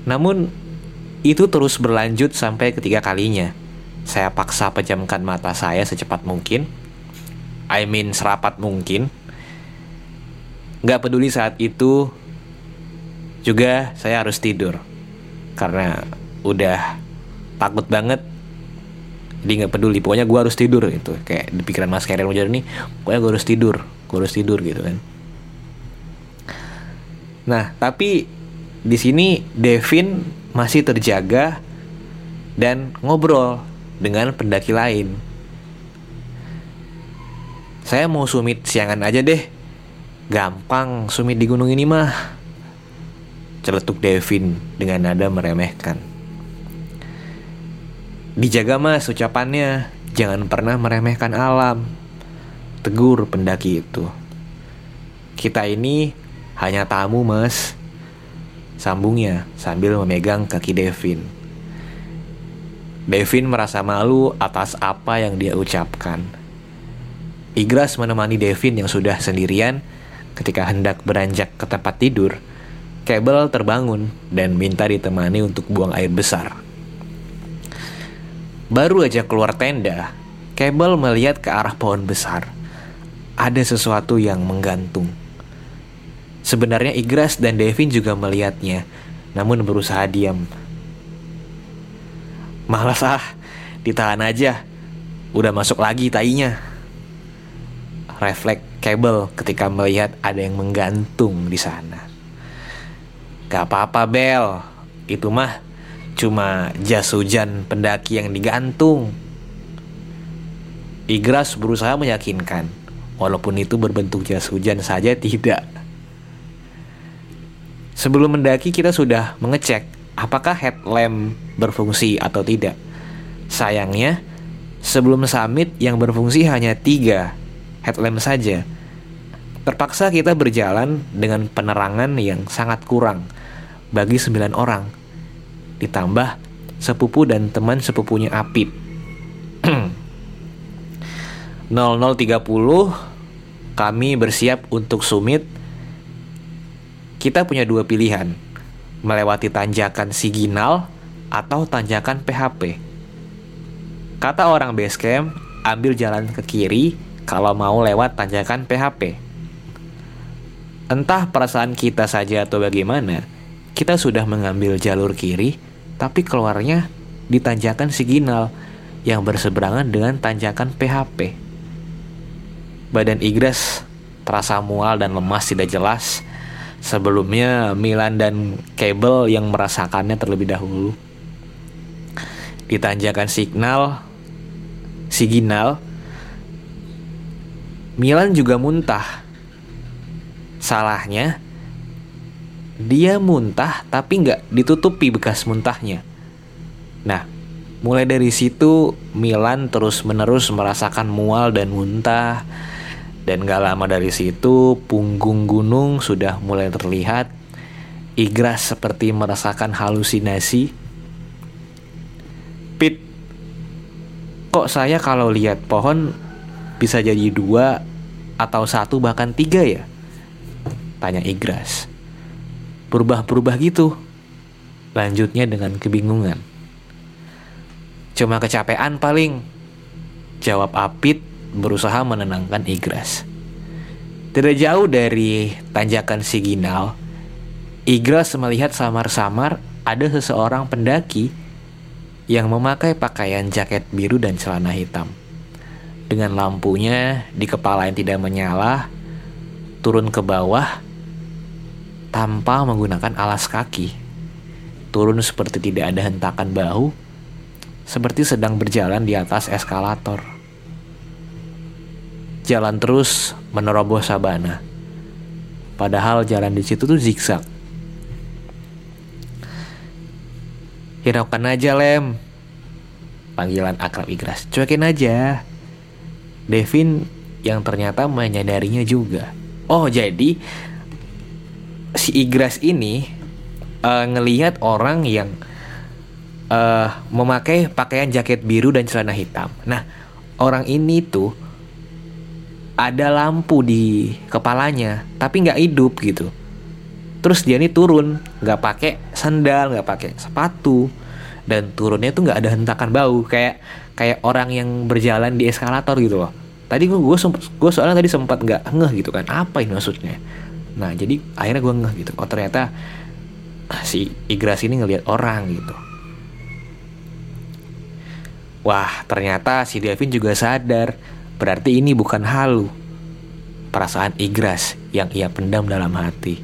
Namun 0.10 0.50
itu 1.22 1.46
terus 1.52 1.78
berlanjut 1.78 2.34
sampai 2.34 2.74
ketiga 2.74 2.98
kalinya 3.06 3.54
saya 4.10 4.34
paksa 4.34 4.74
pejamkan 4.74 5.22
mata 5.22 5.54
saya 5.54 5.86
secepat 5.86 6.26
mungkin. 6.26 6.66
I 7.70 7.86
mean 7.86 8.18
serapat 8.18 8.58
mungkin. 8.58 9.14
Gak 10.82 11.06
peduli 11.06 11.30
saat 11.30 11.54
itu 11.62 12.10
juga 13.46 13.94
saya 13.94 14.26
harus 14.26 14.42
tidur. 14.42 14.82
Karena 15.54 16.02
udah 16.42 16.98
takut 17.62 17.86
banget. 17.86 18.26
Jadi 19.46 19.54
nggak 19.64 19.72
peduli. 19.72 20.02
Pokoknya 20.02 20.26
gue 20.26 20.40
harus 20.42 20.58
tidur 20.58 20.84
itu 20.90 21.16
kayak 21.24 21.54
di 21.54 21.62
pikiran 21.64 21.88
mas 21.88 22.04
Karen 22.04 22.28
Wajar 22.28 22.50
ini 22.50 22.66
pokoknya 23.06 23.20
gue 23.22 23.32
harus 23.38 23.46
tidur. 23.46 23.76
Gue 24.10 24.18
harus 24.26 24.34
tidur 24.34 24.60
gitu 24.66 24.82
kan. 24.84 24.98
Nah 27.46 27.72
tapi 27.78 28.26
di 28.84 28.98
sini 28.98 29.46
Devin 29.54 30.26
masih 30.52 30.84
terjaga 30.84 31.62
dan 32.60 32.92
ngobrol 33.00 33.64
dengan 34.00 34.32
pendaki 34.34 34.74
lain 34.74 35.20
saya 37.86 38.08
mau 38.08 38.26
sumit 38.26 38.66
siangan 38.66 39.04
aja 39.06 39.20
deh 39.22 39.46
gampang 40.32 41.12
sumit 41.12 41.38
di 41.38 41.46
gunung 41.46 41.70
ini 41.70 41.84
mah 41.86 42.40
Celetuk 43.60 44.00
Devin 44.00 44.56
dengan 44.80 45.12
nada 45.12 45.28
meremehkan. 45.28 46.00
Dijaga 48.40 48.80
mas 48.80 49.12
ucapannya, 49.12 49.92
jangan 50.16 50.48
pernah 50.48 50.80
meremehkan 50.80 51.36
alam. 51.36 51.84
Tegur 52.80 53.28
pendaki 53.28 53.84
itu. 53.84 54.08
Kita 55.36 55.68
ini 55.68 56.16
hanya 56.56 56.88
tamu 56.88 57.28
mas. 57.28 57.76
Sambungnya 58.80 59.44
sambil 59.60 60.00
memegang 60.00 60.48
kaki 60.48 60.72
Devin. 60.72 61.20
Devin 63.10 63.50
merasa 63.50 63.82
malu 63.82 64.38
atas 64.38 64.78
apa 64.78 65.18
yang 65.18 65.42
dia 65.42 65.58
ucapkan. 65.58 66.22
Igras 67.58 67.98
menemani 67.98 68.38
Devin 68.38 68.78
yang 68.78 68.86
sudah 68.86 69.18
sendirian 69.18 69.82
ketika 70.38 70.70
hendak 70.70 71.02
beranjak 71.02 71.50
ke 71.58 71.66
tempat 71.66 71.98
tidur 71.98 72.38
Kabel 73.10 73.50
terbangun 73.50 74.14
dan 74.30 74.54
minta 74.54 74.86
ditemani 74.86 75.42
untuk 75.42 75.66
buang 75.66 75.98
air 75.98 76.14
besar. 76.14 76.54
Baru 78.70 79.02
aja 79.02 79.26
keluar 79.26 79.58
tenda, 79.58 80.14
Kabel 80.54 80.94
melihat 80.94 81.42
ke 81.42 81.50
arah 81.50 81.74
pohon 81.74 82.06
besar. 82.06 82.46
Ada 83.34 83.66
sesuatu 83.66 84.22
yang 84.22 84.46
menggantung. 84.46 85.10
Sebenarnya 86.46 86.94
Igras 86.94 87.42
dan 87.42 87.58
Devin 87.58 87.90
juga 87.90 88.14
melihatnya, 88.14 88.86
namun 89.34 89.66
berusaha 89.66 90.06
diam. 90.06 90.46
Malas 92.70 93.02
ah, 93.02 93.24
ditahan 93.82 94.22
aja. 94.22 94.62
Udah 95.34 95.50
masuk 95.50 95.82
lagi 95.82 96.14
tainya. 96.14 96.62
Refleks 98.22 98.70
kabel 98.78 99.26
ketika 99.34 99.68
melihat 99.74 100.14
ada 100.22 100.38
yang 100.38 100.54
menggantung 100.54 101.50
di 101.50 101.58
sana. 101.58 102.06
Gak 103.50 103.66
apa-apa 103.66 104.06
Bel, 104.06 104.46
itu 105.10 105.28
mah 105.34 105.66
cuma 106.14 106.70
jas 106.86 107.10
hujan 107.10 107.66
pendaki 107.66 108.22
yang 108.22 108.30
digantung. 108.30 109.10
Igras 111.10 111.58
berusaha 111.58 111.98
meyakinkan, 111.98 112.70
walaupun 113.18 113.58
itu 113.58 113.82
berbentuk 113.82 114.30
jas 114.30 114.54
hujan 114.54 114.86
saja 114.86 115.18
tidak. 115.18 115.66
Sebelum 117.98 118.38
mendaki 118.38 118.70
kita 118.70 118.94
sudah 118.94 119.34
mengecek 119.42 119.99
apakah 120.20 120.52
headlamp 120.52 121.32
berfungsi 121.56 122.20
atau 122.20 122.44
tidak. 122.44 122.76
Sayangnya, 123.48 124.20
sebelum 124.84 125.24
summit 125.24 125.72
yang 125.80 125.96
berfungsi 125.96 126.44
hanya 126.44 126.76
tiga 126.76 127.32
headlamp 127.88 128.20
saja. 128.20 128.68
Terpaksa 129.64 130.12
kita 130.12 130.36
berjalan 130.36 131.00
dengan 131.16 131.48
penerangan 131.48 132.20
yang 132.20 132.44
sangat 132.52 132.84
kurang 132.84 133.24
bagi 133.96 134.20
sembilan 134.20 134.54
orang. 134.56 134.84
Ditambah 135.80 136.30
sepupu 136.80 137.24
dan 137.24 137.52
teman 137.54 137.80
sepupunya 137.80 138.28
Apip. 138.34 138.68
0030 141.70 142.34
kami 143.78 144.10
bersiap 144.18 144.66
untuk 144.74 145.06
summit. 145.06 145.46
Kita 147.20 147.46
punya 147.46 147.68
dua 147.68 147.84
pilihan. 147.84 148.49
Melewati 149.00 149.48
tanjakan 149.48 150.12
Siginal 150.12 150.92
atau 151.32 151.64
tanjakan 151.64 152.26
PHP. 152.26 152.76
Kata 154.20 154.52
orang 154.52 154.76
base 154.76 155.00
camp, 155.00 155.32
ambil 155.64 155.96
jalan 155.96 156.28
ke 156.28 156.42
kiri 156.44 157.00
kalau 157.24 157.56
mau 157.56 157.80
lewat 157.80 158.20
tanjakan 158.20 158.68
PHP. 158.68 159.16
Entah 160.90 161.30
perasaan 161.30 161.78
kita 161.78 162.10
saja 162.10 162.50
atau 162.50 162.60
bagaimana, 162.60 163.24
kita 163.78 163.96
sudah 163.96 164.26
mengambil 164.26 164.76
jalur 164.82 165.14
kiri, 165.14 165.56
tapi 166.02 166.26
keluarnya 166.26 166.90
di 167.30 167.38
tanjakan 167.38 167.94
Siginal 167.94 168.50
yang 169.06 169.24
berseberangan 169.24 169.88
dengan 169.88 170.18
tanjakan 170.18 170.74
PHP. 170.76 171.38
Badan 172.90 173.22
Igras 173.22 173.86
terasa 174.26 174.60
mual 174.60 174.98
dan 174.98 175.14
lemas 175.14 175.46
tidak 175.46 175.70
jelas. 175.70 176.26
Sebelumnya 176.80 177.76
Milan 177.76 178.16
dan 178.16 178.56
Cable 178.80 179.28
yang 179.28 179.52
merasakannya 179.52 180.16
terlebih 180.16 180.48
dahulu. 180.48 180.96
Di 182.70 182.80
tanjakan 182.80 183.28
Signal, 183.28 184.00
Siginal, 185.12 185.82
Milan 188.00 188.32
juga 188.32 188.56
muntah. 188.56 189.28
Salahnya, 190.60 191.40
dia 192.80 193.20
muntah 193.20 193.84
tapi 193.92 194.24
nggak 194.24 194.48
ditutupi 194.48 195.12
bekas 195.12 195.44
muntahnya. 195.44 196.00
Nah, 197.04 197.28
mulai 197.84 198.08
dari 198.08 198.32
situ 198.32 198.96
Milan 199.12 199.68
terus-menerus 199.68 200.48
merasakan 200.52 201.12
mual 201.12 201.52
dan 201.52 201.76
muntah. 201.76 202.48
Dan 203.30 203.46
gak 203.46 203.62
lama 203.62 203.86
dari 203.86 204.10
situ 204.10 204.74
punggung 204.90 205.46
gunung 205.46 206.02
sudah 206.02 206.42
mulai 206.42 206.74
terlihat. 206.74 207.30
Igras 208.18 208.74
seperti 208.74 209.14
merasakan 209.14 209.70
halusinasi. 209.78 210.74
Pit, 212.82 212.98
kok 214.50 214.66
saya 214.66 214.98
kalau 214.98 215.30
lihat 215.30 215.62
pohon 215.70 216.10
bisa 216.82 217.06
jadi 217.06 217.30
dua 217.30 217.86
atau 218.42 218.66
satu 218.66 218.98
bahkan 218.98 219.30
tiga 219.30 219.62
ya? 219.62 219.86
Tanya 220.98 221.22
Igras 221.22 221.86
berubah-berubah 222.90 223.62
gitu. 223.62 223.94
Lanjutnya 224.98 225.46
dengan 225.46 225.78
kebingungan. 225.78 226.42
Cuma 228.18 228.42
kecapean 228.42 228.98
paling. 228.98 229.46
Jawab 230.42 230.74
Apit 230.74 231.29
berusaha 231.54 232.02
menenangkan 232.06 232.66
Igras. 232.66 233.26
Tidak 234.30 234.56
jauh 234.56 234.86
dari 234.86 235.58
tanjakan 235.74 236.22
Siginal, 236.22 236.94
Igras 237.90 238.38
melihat 238.38 238.70
samar-samar 238.70 239.58
ada 239.82 240.06
seseorang 240.06 240.70
pendaki 240.70 241.34
yang 242.30 242.46
memakai 242.46 242.94
pakaian 242.94 243.50
jaket 243.50 243.90
biru 243.90 244.22
dan 244.22 244.38
celana 244.38 244.70
hitam. 244.70 245.10
Dengan 246.06 246.38
lampunya 246.38 247.26
di 247.34 247.50
kepala 247.50 247.90
yang 247.90 247.98
tidak 247.98 248.22
menyala, 248.22 248.86
turun 249.82 250.14
ke 250.14 250.22
bawah 250.22 250.78
tanpa 252.14 252.66
menggunakan 252.70 253.18
alas 253.18 253.50
kaki. 253.50 253.94
Turun 254.94 255.22
seperti 255.22 255.58
tidak 255.58 255.94
ada 255.94 256.06
hentakan 256.06 256.54
bahu, 256.54 256.94
seperti 257.90 258.26
sedang 258.26 258.62
berjalan 258.62 259.06
di 259.06 259.18
atas 259.18 259.50
eskalator. 259.50 260.39
Jalan 262.50 262.82
terus 262.82 263.38
menerobos 263.54 264.10
sabana. 264.10 264.58
Padahal 265.78 266.26
jalan 266.26 266.58
di 266.58 266.66
situ 266.66 266.90
tuh 266.90 266.98
zigzag. 266.98 267.46
Hiraukan 271.06 271.46
aja 271.46 271.78
lem. 271.78 272.18
Panggilan 273.38 273.78
akrab 273.78 274.10
Igras. 274.10 274.50
Cuekin 274.50 274.82
aja. 274.82 275.46
Devin 276.50 277.06
yang 277.46 277.62
ternyata 277.62 278.10
menyadarinya 278.10 278.82
juga. 278.82 279.30
Oh 279.70 279.86
jadi 279.86 280.34
si 281.94 282.10
Igras 282.18 282.58
ini 282.66 283.06
uh, 283.86 284.10
ngelihat 284.10 284.58
orang 284.66 285.06
yang 285.06 285.30
eh, 286.50 286.90
memakai 287.14 287.70
pakaian 287.70 288.10
jaket 288.10 288.42
biru 288.42 288.74
dan 288.74 288.90
celana 288.90 289.14
hitam. 289.14 289.54
Nah, 289.70 289.86
orang 290.42 290.66
ini 290.66 291.06
tuh 291.06 291.49
ada 292.80 293.12
lampu 293.12 293.60
di 293.60 294.16
kepalanya, 294.32 295.04
tapi 295.20 295.44
nggak 295.44 295.60
hidup 295.60 296.00
gitu. 296.00 296.32
Terus 297.20 297.44
dia 297.44 297.60
ini 297.60 297.68
turun, 297.68 298.16
nggak 298.40 298.60
pakai 298.64 298.92
sandal, 299.12 299.76
nggak 299.76 299.84
pakai 299.84 300.10
sepatu, 300.16 300.88
dan 301.44 301.76
turunnya 301.76 302.16
tuh 302.16 302.24
nggak 302.24 302.40
ada 302.40 302.56
hentakan 302.56 302.96
bau, 302.96 303.20
kayak 303.28 303.60
kayak 304.00 304.24
orang 304.24 304.56
yang 304.56 304.88
berjalan 304.88 305.36
di 305.36 305.52
eskalator 305.52 306.00
gitu 306.00 306.24
loh. 306.24 306.32
Tadi 306.72 306.88
gue 306.88 306.96
gue 306.96 307.18
gue 307.60 307.72
soalnya 307.76 308.00
tadi 308.00 308.08
sempat 308.08 308.40
nggak 308.40 308.72
ngeh 308.72 308.92
gitu 309.04 309.12
kan, 309.12 309.28
apa 309.28 309.60
ini 309.60 309.76
maksudnya? 309.76 310.16
Nah 310.80 310.96
jadi 310.96 311.20
akhirnya 311.36 311.60
gue 311.60 311.74
ngeh 311.84 311.94
gitu. 312.08 312.12
Oh 312.16 312.24
ternyata 312.32 312.72
si 313.84 314.08
Igras 314.32 314.64
ini 314.64 314.80
ngelihat 314.80 315.04
orang 315.12 315.52
gitu. 315.52 315.76
Wah, 318.64 319.04
ternyata 319.08 319.68
si 319.68 319.84
Devin 319.84 320.08
juga 320.12 320.32
sadar. 320.32 321.19
Berarti 321.40 321.80
ini 321.80 321.96
bukan 321.96 322.28
halu. 322.28 322.68
Perasaan 323.72 324.20
Igras 324.20 324.76
yang 324.92 325.08
ia 325.16 325.32
pendam 325.32 325.64
dalam 325.64 325.96
hati. 325.96 326.44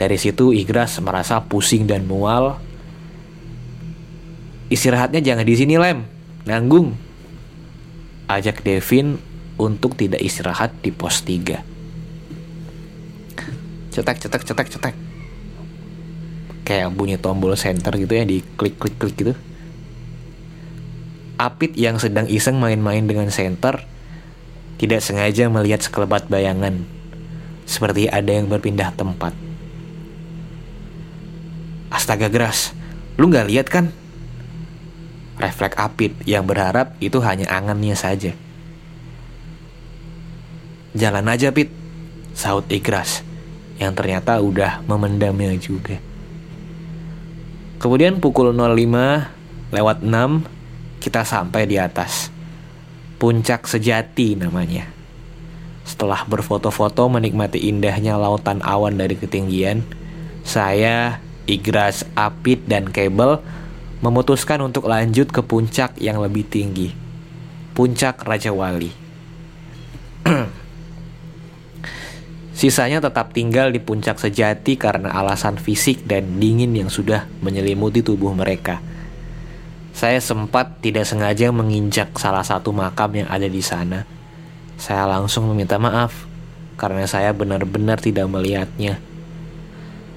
Dari 0.00 0.16
situ 0.16 0.56
Igras 0.56 0.96
merasa 1.04 1.44
pusing 1.44 1.84
dan 1.84 2.08
mual. 2.08 2.56
Istirahatnya 4.72 5.20
jangan 5.20 5.44
di 5.44 5.54
sini, 5.54 5.76
Lem. 5.76 6.08
Nanggung. 6.48 6.96
Ajak 8.24 8.64
Devin 8.64 9.20
untuk 9.60 9.94
tidak 9.94 10.24
istirahat 10.24 10.72
di 10.80 10.88
pos 10.88 11.20
3. 11.20 11.60
Cetek, 13.92 14.18
cetek, 14.24 14.42
cetek, 14.42 14.68
cetek. 14.72 14.96
Kayak 16.64 16.96
bunyi 16.96 17.20
tombol 17.20 17.54
center 17.60 17.92
gitu 18.00 18.14
ya, 18.16 18.24
di 18.24 18.40
klik-klik-klik 18.56 19.14
gitu. 19.14 19.34
Apit 21.36 21.76
yang 21.76 22.00
sedang 22.00 22.24
iseng 22.24 22.56
main-main 22.56 23.04
dengan 23.04 23.28
senter 23.28 23.93
tidak 24.78 25.00
sengaja 25.00 25.46
melihat 25.46 25.80
sekelebat 25.82 26.26
bayangan, 26.26 26.82
seperti 27.64 28.10
ada 28.10 28.30
yang 28.30 28.50
berpindah 28.50 28.90
tempat. 28.94 29.32
Astaga 31.94 32.26
Gras, 32.26 32.74
lu 33.14 33.30
nggak 33.30 33.48
lihat 33.48 33.66
kan? 33.70 33.94
Refleks 35.38 35.78
Apit 35.78 36.14
yang 36.26 36.46
berharap 36.46 36.94
itu 36.98 37.18
hanya 37.22 37.46
angannya 37.50 37.94
saja. 37.94 38.34
Jalan 40.94 41.26
aja 41.26 41.50
Pit, 41.50 41.70
saut 42.34 42.66
Igras 42.70 43.26
yang 43.78 43.94
ternyata 43.94 44.38
udah 44.38 44.82
memendamnya 44.86 45.54
juga. 45.58 45.98
Kemudian 47.82 48.22
pukul 48.22 48.54
05 48.54 49.74
lewat 49.74 49.98
6 50.02 51.02
kita 51.02 51.22
sampai 51.26 51.66
di 51.66 51.76
atas. 51.78 52.33
Puncak 53.24 53.64
sejati 53.64 54.36
namanya. 54.36 54.84
Setelah 55.88 56.28
berfoto-foto 56.28 57.08
menikmati 57.08 57.56
indahnya 57.56 58.20
lautan 58.20 58.60
awan 58.60 59.00
dari 59.00 59.16
ketinggian, 59.16 59.80
saya, 60.44 61.24
Igras, 61.48 62.04
Apit, 62.12 62.68
dan 62.68 62.92
Kabel 62.92 63.40
memutuskan 64.04 64.60
untuk 64.60 64.92
lanjut 64.92 65.32
ke 65.32 65.40
puncak 65.40 65.96
yang 66.04 66.20
lebih 66.20 66.44
tinggi. 66.44 66.92
Puncak 67.72 68.28
Raja 68.28 68.52
Wali. 68.52 68.92
Sisanya 72.60 73.00
tetap 73.00 73.32
tinggal 73.32 73.72
di 73.72 73.80
puncak 73.80 74.20
sejati 74.20 74.76
karena 74.76 75.08
alasan 75.16 75.56
fisik 75.56 76.04
dan 76.04 76.36
dingin 76.36 76.76
yang 76.76 76.92
sudah 76.92 77.24
menyelimuti 77.40 78.04
tubuh 78.04 78.36
mereka 78.36 78.84
saya 79.94 80.18
sempat 80.18 80.82
tidak 80.82 81.06
sengaja 81.06 81.54
menginjak 81.54 82.10
salah 82.18 82.42
satu 82.42 82.74
makam 82.74 83.14
yang 83.14 83.30
ada 83.30 83.46
di 83.46 83.62
sana. 83.62 84.02
Saya 84.74 85.06
langsung 85.06 85.46
meminta 85.46 85.78
maaf 85.78 86.26
karena 86.74 87.06
saya 87.06 87.30
benar-benar 87.30 88.02
tidak 88.02 88.26
melihatnya. 88.26 88.98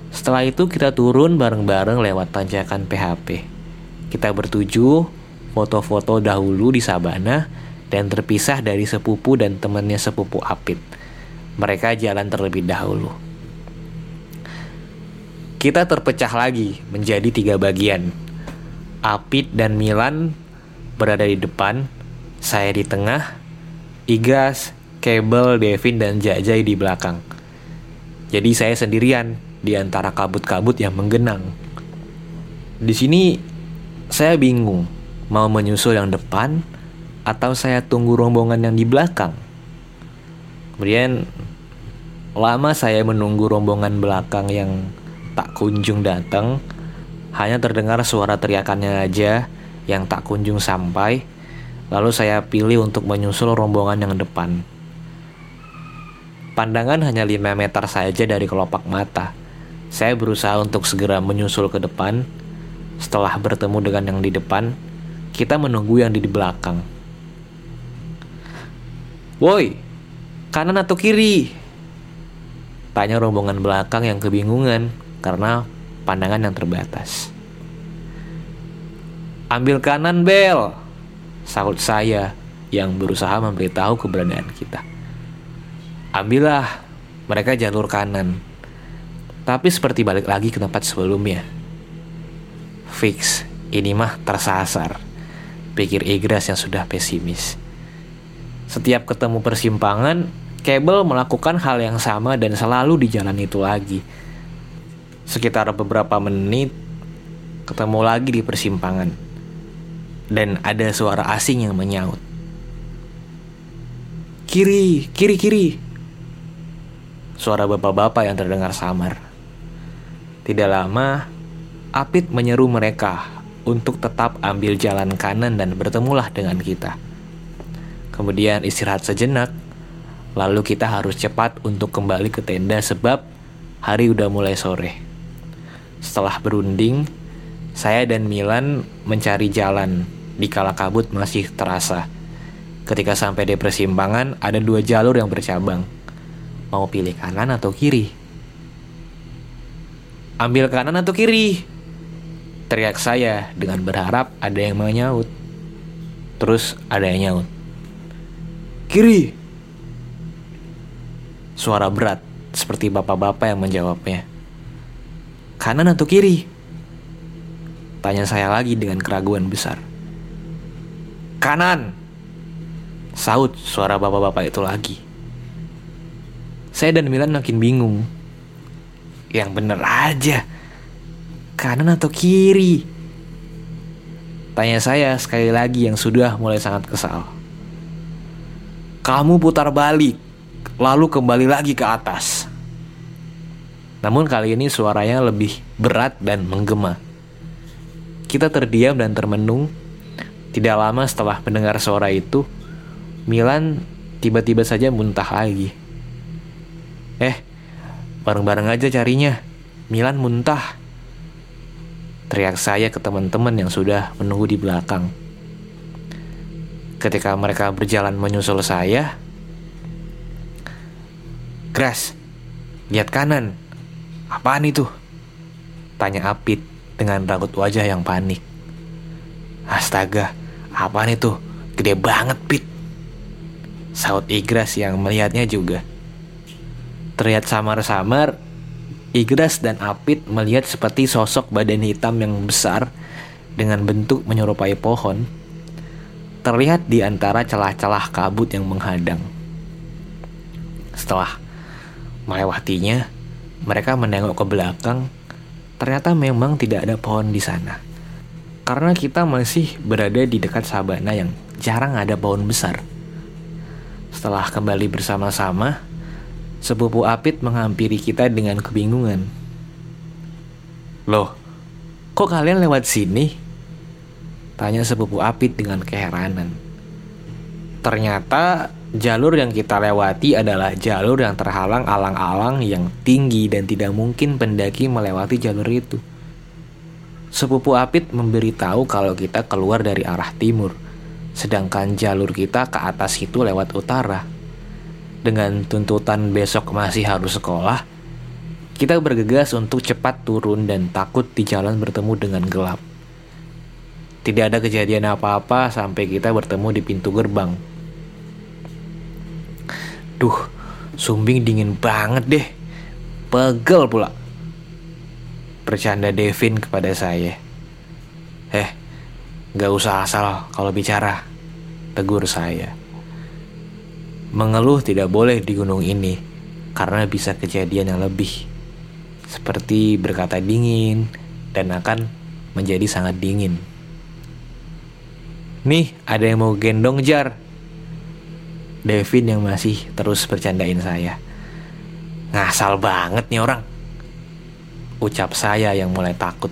Setelah 0.09 0.49
itu 0.49 0.65
kita 0.65 0.97
turun 0.97 1.37
bareng-bareng 1.37 2.01
lewat 2.01 2.33
tanjakan 2.33 2.89
PHP. 2.89 3.45
Kita 4.09 4.33
bertuju 4.33 5.05
foto-foto 5.53 6.17
dahulu 6.17 6.73
di 6.73 6.81
sabana 6.81 7.45
dan 7.93 8.09
terpisah 8.09 8.65
dari 8.65 8.89
sepupu 8.89 9.37
dan 9.37 9.61
temannya 9.61 10.01
sepupu 10.01 10.41
Apit. 10.41 10.81
Mereka 11.61 11.93
jalan 12.01 12.25
terlebih 12.33 12.65
dahulu. 12.65 13.13
Kita 15.61 15.85
terpecah 15.85 16.33
lagi 16.33 16.81
menjadi 16.89 17.29
tiga 17.29 17.61
bagian, 17.61 18.09
Apit 19.05 19.53
dan 19.53 19.77
Milan 19.77 20.33
berada 20.97 21.23
di 21.23 21.37
depan, 21.37 21.85
saya 22.41 22.73
di 22.73 22.81
tengah, 22.81 23.37
Igas, 24.09 24.73
Kabel, 24.99 25.61
Devin, 25.61 26.01
dan 26.01 26.17
Jajai 26.17 26.65
di 26.65 26.73
belakang. 26.73 27.21
Jadi 28.33 28.51
saya 28.51 28.73
sendirian 28.75 29.37
di 29.61 29.77
antara 29.77 30.11
kabut-kabut 30.11 30.75
yang 30.81 30.97
menggenang. 30.97 31.53
Di 32.77 32.93
sini 32.93 33.37
saya 34.09 34.35
bingung 34.35 34.85
mau 35.27 35.47
menyusul 35.47 35.95
yang 35.95 36.11
depan 36.11 36.61
atau 37.27 37.51
saya 37.51 37.83
tunggu 37.83 38.15
rombongan 38.15 38.63
yang 38.63 38.75
di 38.75 38.85
belakang. 38.87 39.35
Kemudian 40.75 41.27
lama 42.37 42.71
saya 42.71 43.01
menunggu 43.01 43.49
rombongan 43.49 43.99
belakang 43.99 44.47
yang 44.47 44.71
tak 45.33 45.51
kunjung 45.57 46.05
datang 46.05 46.61
hanya 47.37 47.61
terdengar 47.61 48.01
suara 48.01 48.41
teriakannya 48.41 49.05
aja 49.05 49.45
yang 49.85 50.09
tak 50.09 50.25
kunjung 50.25 50.57
sampai. 50.57 51.21
Lalu 51.93 52.09
saya 52.11 52.43
pilih 52.43 52.83
untuk 52.83 53.05
menyusul 53.05 53.53
rombongan 53.53 54.03
yang 54.03 54.13
depan. 54.17 54.65
Pandangan 56.57 57.05
hanya 57.05 57.23
5 57.23 57.37
meter 57.53 57.83
saja 57.85 58.23
dari 58.25 58.49
kelopak 58.49 58.83
mata. 58.89 59.31
Saya 59.93 60.17
berusaha 60.17 60.57
untuk 60.59 60.83
segera 60.89 61.21
menyusul 61.21 61.69
ke 61.69 61.77
depan. 61.77 62.25
Setelah 62.97 63.37
bertemu 63.37 63.77
dengan 63.85 64.03
yang 64.09 64.19
di 64.25 64.33
depan, 64.33 64.73
kita 65.31 65.61
menunggu 65.61 66.01
yang 66.01 66.09
di 66.09 66.25
belakang. 66.25 66.81
Woi, 69.37 69.77
kanan 70.49 70.81
atau 70.81 70.97
kiri? 70.97 71.53
Tanya 72.97 73.21
rombongan 73.21 73.61
belakang 73.61 74.09
yang 74.09 74.17
kebingungan 74.17 74.89
karena 75.21 75.61
pandangan 76.07 76.39
yang 76.39 76.55
terbatas. 76.55 77.35
Ambil 79.51 79.83
kanan 79.83 80.23
Bel, 80.23 80.71
sahut 81.43 81.75
saya 81.75 82.31
yang 82.71 82.95
berusaha 82.95 83.35
memberitahu 83.43 83.99
keberadaan 83.99 84.47
kita. 84.55 84.79
Ambillah, 86.15 86.83
mereka 87.27 87.59
jalur 87.59 87.91
kanan. 87.91 88.39
Tapi 89.43 89.67
seperti 89.67 90.03
balik 90.07 90.27
lagi 90.27 90.51
ke 90.51 90.59
tempat 90.59 90.83
sebelumnya. 90.83 91.43
Fix, 92.91 93.43
ini 93.71 93.91
mah 93.91 94.19
tersasar. 94.23 94.99
Pikir 95.75 96.03
Igras 96.03 96.51
yang 96.51 96.59
sudah 96.59 96.83
pesimis. 96.87 97.59
Setiap 98.67 99.07
ketemu 99.07 99.39
persimpangan, 99.39 100.27
Kabel 100.59 101.07
melakukan 101.07 101.55
hal 101.63 101.79
yang 101.79 101.95
sama 101.95 102.35
dan 102.35 102.51
selalu 102.51 103.07
di 103.07 103.07
jalan 103.07 103.39
itu 103.39 103.63
lagi 103.63 104.03
sekitar 105.27 105.69
beberapa 105.75 106.17
menit 106.23 106.71
ketemu 107.67 107.99
lagi 108.01 108.31
di 108.31 108.41
persimpangan 108.41 109.11
dan 110.31 110.57
ada 110.63 110.87
suara 110.95 111.27
asing 111.35 111.67
yang 111.67 111.75
menyaut 111.75 112.19
kiri 114.47 115.11
kiri 115.11 115.35
kiri 115.35 115.67
suara 117.35 117.67
bapak-bapak 117.67 118.25
yang 118.25 118.39
terdengar 118.39 118.71
samar 118.71 119.19
tidak 120.47 120.71
lama 120.71 121.37
Apit 121.97 122.27
menyeru 122.29 122.67
mereka 122.67 123.25
untuk 123.63 123.97
tetap 123.97 124.37
ambil 124.43 124.75
jalan 124.75 125.17
kanan 125.17 125.55
dan 125.55 125.73
bertemulah 125.73 126.29
dengan 126.29 126.59
kita. 126.59 126.99
Kemudian 128.11 128.61
istirahat 128.67 129.07
sejenak, 129.07 129.49
lalu 130.35 130.61
kita 130.67 130.85
harus 130.85 131.15
cepat 131.15 131.57
untuk 131.63 131.89
kembali 131.89 132.29
ke 132.29 132.43
tenda 132.43 132.77
sebab 132.83 133.23
hari 133.81 134.11
udah 134.11 134.27
mulai 134.27 134.53
sore. 134.53 135.06
Setelah 135.99 136.37
berunding, 136.41 137.05
saya 137.77 138.09
dan 138.09 138.25
Milan 138.25 138.85
mencari 139.05 139.53
jalan 139.53 140.05
di 140.37 140.49
kala 140.49 140.77
kabut 140.77 141.09
masih 141.13 141.49
terasa. 141.53 142.09
Ketika 142.87 143.17
sampai 143.17 143.43
di 143.43 143.59
persimpangan, 143.59 144.39
ada 144.39 144.57
dua 144.63 144.79
jalur 144.79 145.17
yang 145.17 145.27
bercabang. 145.27 145.83
Mau 146.71 146.85
pilih 146.87 147.13
kanan 147.17 147.51
atau 147.51 147.73
kiri? 147.75 148.09
Ambil 150.37 150.69
kanan 150.69 150.95
atau 150.95 151.11
kiri? 151.11 151.65
Teriak 152.69 153.01
saya 153.01 153.49
dengan 153.57 153.81
berharap 153.81 154.31
ada 154.39 154.59
yang 154.61 154.77
menyaut. 154.77 155.27
Terus 156.37 156.77
ada 156.87 157.09
yang 157.09 157.19
nyaut. 157.19 157.47
Kiri! 158.87 159.33
Suara 161.57 161.89
berat, 161.89 162.21
seperti 162.53 162.93
bapak-bapak 162.93 163.49
yang 163.49 163.59
menjawabnya. 163.59 164.36
Kanan 165.57 165.89
atau 165.89 166.05
kiri? 166.05 166.45
Tanya 168.01 168.23
saya 168.29 168.47
lagi 168.47 168.77
dengan 168.77 169.01
keraguan 169.01 169.49
besar. 169.49 169.81
Kanan! 171.41 171.93
Saut 173.17 173.57
suara 173.57 173.97
bapak-bapak 173.97 174.53
itu 174.53 174.61
lagi. 174.61 174.95
Saya 176.69 177.01
dan 177.01 177.09
Milan 177.09 177.33
makin 177.33 177.57
bingung. 177.57 178.05
Yang 179.33 179.49
bener 179.57 179.81
aja. 179.81 180.45
Kanan 181.57 181.97
atau 181.97 182.07
kiri? 182.07 182.85
Tanya 184.57 184.81
saya 184.81 185.13
sekali 185.21 185.53
lagi 185.53 185.85
yang 185.85 185.93
sudah 185.93 186.33
mulai 186.41 186.57
sangat 186.57 186.89
kesal. 186.89 187.25
Kamu 189.05 189.37
putar 189.37 189.69
balik, 189.69 190.17
lalu 190.81 191.05
kembali 191.05 191.45
lagi 191.45 191.77
ke 191.77 191.85
atas. 191.85 192.46
Namun 194.07 194.23
kali 194.23 194.55
ini 194.55 194.71
suaranya 194.71 195.19
lebih 195.19 195.59
berat 195.75 196.15
dan 196.23 196.47
menggema. 196.47 196.95
Kita 198.31 198.47
terdiam 198.47 198.95
dan 198.95 199.11
termenung. 199.11 199.67
Tidak 200.55 200.79
lama 200.79 201.03
setelah 201.03 201.43
mendengar 201.43 201.75
suara 201.83 202.07
itu, 202.07 202.47
Milan 203.27 203.83
tiba-tiba 204.23 204.63
saja 204.63 204.87
muntah 204.95 205.27
lagi. 205.27 205.75
Eh, 207.19 207.35
bareng-bareng 208.23 208.71
aja 208.71 208.87
carinya. 208.87 209.43
Milan 209.91 210.15
muntah. 210.15 210.79
Teriak 212.31 212.55
saya 212.55 212.87
ke 212.87 213.03
teman-teman 213.03 213.59
yang 213.59 213.67
sudah 213.67 214.15
menunggu 214.23 214.47
di 214.47 214.55
belakang. 214.55 215.11
Ketika 217.03 217.35
mereka 217.35 217.75
berjalan 217.75 218.15
menyusul 218.15 218.63
saya, 218.63 219.19
Gras, 221.75 222.15
lihat 222.87 223.11
kanan. 223.11 223.66
Apaan 224.27 224.67
itu? 224.67 224.83
Tanya 225.95 226.31
Apit 226.31 226.59
dengan 226.99 227.23
raut 227.25 227.51
wajah 227.51 227.83
yang 227.87 228.03
panik. 228.03 228.43
Astaga, 229.67 230.35
apaan 230.71 231.11
itu? 231.11 231.35
Gede 231.75 231.93
banget, 231.95 232.37
Pit. 232.47 232.63
Saut 233.95 234.27
Igras 234.29 234.77
yang 234.77 234.99
melihatnya 234.99 235.47
juga. 235.49 235.81
Terlihat 237.17 237.49
samar-samar, 237.49 238.37
Igras 239.15 239.63
dan 239.63 239.81
Apit 239.81 240.27
melihat 240.29 240.67
seperti 240.67 241.09
sosok 241.09 241.49
badan 241.49 241.81
hitam 241.81 242.19
yang 242.21 242.33
besar 242.45 242.93
dengan 243.57 243.81
bentuk 243.81 244.21
menyerupai 244.29 244.77
pohon 244.77 245.25
terlihat 246.47 246.87
di 246.87 247.03
antara 247.03 247.43
celah-celah 247.43 248.07
kabut 248.07 248.47
yang 248.55 248.63
menghadang. 248.63 249.19
Setelah 250.95 251.35
melewatinya, 252.23 253.03
mereka 253.63 253.97
menengok 253.97 254.37
ke 254.37 254.45
belakang. 254.45 255.09
Ternyata 255.77 256.17
memang 256.17 256.57
tidak 256.57 256.85
ada 256.85 256.97
pohon 256.97 257.29
di 257.29 257.41
sana. 257.41 257.77
Karena 258.67 258.91
kita 258.91 259.23
masih 259.23 259.79
berada 259.79 260.19
di 260.27 260.37
dekat 260.41 260.67
sabana 260.67 261.15
yang 261.15 261.31
jarang 261.57 261.95
ada 261.95 262.19
pohon 262.19 262.43
besar. 262.43 262.83
Setelah 264.11 264.49
kembali 264.49 264.91
bersama-sama, 264.91 265.79
sepupu 266.59 267.05
Apit 267.07 267.39
menghampiri 267.39 268.01
kita 268.01 268.27
dengan 268.27 268.59
kebingungan. 268.59 269.23
Loh, 271.07 271.31
kok 272.11 272.27
kalian 272.27 272.59
lewat 272.59 272.83
sini? 272.83 273.37
Tanya 274.57 274.81
sepupu 274.83 275.21
Apit 275.21 275.55
dengan 275.55 275.79
keheranan. 275.79 276.66
Ternyata 277.87 278.67
jalur 278.91 279.39
yang 279.39 279.47
kita 279.47 279.79
lewati 279.79 280.35
adalah 280.35 280.75
jalur 280.75 281.23
yang 281.23 281.39
terhalang 281.39 281.87
alang-alang 281.87 282.59
yang 282.59 282.91
tinggi 283.07 283.47
dan 283.47 283.63
tidak 283.63 283.95
mungkin 283.95 284.35
pendaki 284.35 284.91
melewati 284.91 285.39
jalur 285.39 285.63
itu. 285.71 285.95
Sepupu 287.31 287.79
Apit 287.79 288.11
memberitahu 288.11 288.83
kalau 288.91 289.15
kita 289.15 289.47
keluar 289.47 289.87
dari 289.87 290.03
arah 290.03 290.35
timur, 290.35 290.75
sedangkan 291.31 291.95
jalur 291.95 292.35
kita 292.35 292.67
ke 292.67 292.75
atas 292.75 293.23
itu 293.23 293.47
lewat 293.47 293.71
utara. 293.71 294.27
Dengan 295.23 295.63
tuntutan 295.63 296.35
besok 296.35 296.75
masih 296.75 297.07
harus 297.07 297.39
sekolah, 297.39 297.87
kita 298.75 298.99
bergegas 298.99 299.55
untuk 299.55 299.79
cepat 299.79 300.27
turun 300.27 300.67
dan 300.67 300.91
takut 300.91 301.23
di 301.23 301.47
jalan 301.47 301.79
bertemu 301.79 302.19
dengan 302.19 302.43
gelap. 302.51 302.83
Tidak 304.27 304.43
ada 304.43 304.59
kejadian 304.59 305.07
apa-apa 305.07 305.71
sampai 305.71 306.03
kita 306.03 306.35
bertemu 306.35 306.75
di 306.75 306.83
pintu 306.83 307.15
gerbang. 307.15 307.76
Duh, 310.17 310.49
sumbing 310.97 311.45
dingin 311.45 311.77
banget 311.77 312.25
deh. 312.25 312.45
Pegel 313.29 313.85
pula. 313.85 314.09
Bercanda 315.63 316.09
Devin 316.09 316.57
kepada 316.57 316.89
saya. 316.97 317.37
Eh, 318.49 318.69
gak 319.53 319.71
usah 319.71 320.01
asal 320.01 320.49
kalau 320.49 320.73
bicara. 320.73 321.21
Tegur 321.93 322.25
saya. 322.29 322.73
Mengeluh 324.33 324.85
tidak 324.85 325.09
boleh 325.09 325.41
di 325.41 325.53
gunung 325.57 325.81
ini 325.81 326.17
karena 326.77 327.09
bisa 327.09 327.33
kejadian 327.33 327.93
yang 327.93 328.01
lebih. 328.01 328.45
Seperti 329.25 329.97
berkata 329.97 330.37
dingin 330.37 331.09
dan 331.51 331.73
akan 331.73 332.05
menjadi 332.53 332.85
sangat 332.85 333.17
dingin. 333.17 333.57
Nih, 335.65 335.91
ada 336.05 336.23
yang 336.23 336.45
mau 336.45 336.53
gendong 336.53 337.01
jar. 337.01 337.35
Devin 338.87 339.27
yang 339.27 339.43
masih 339.43 339.91
terus 339.99 340.23
bercandain 340.23 340.79
saya. 340.79 341.19
Ngasal 342.31 342.79
banget 342.79 343.27
nih 343.27 343.43
orang. 343.43 343.61
Ucap 345.03 345.35
saya 345.35 345.75
yang 345.75 345.91
mulai 345.91 346.15
takut. 346.15 346.49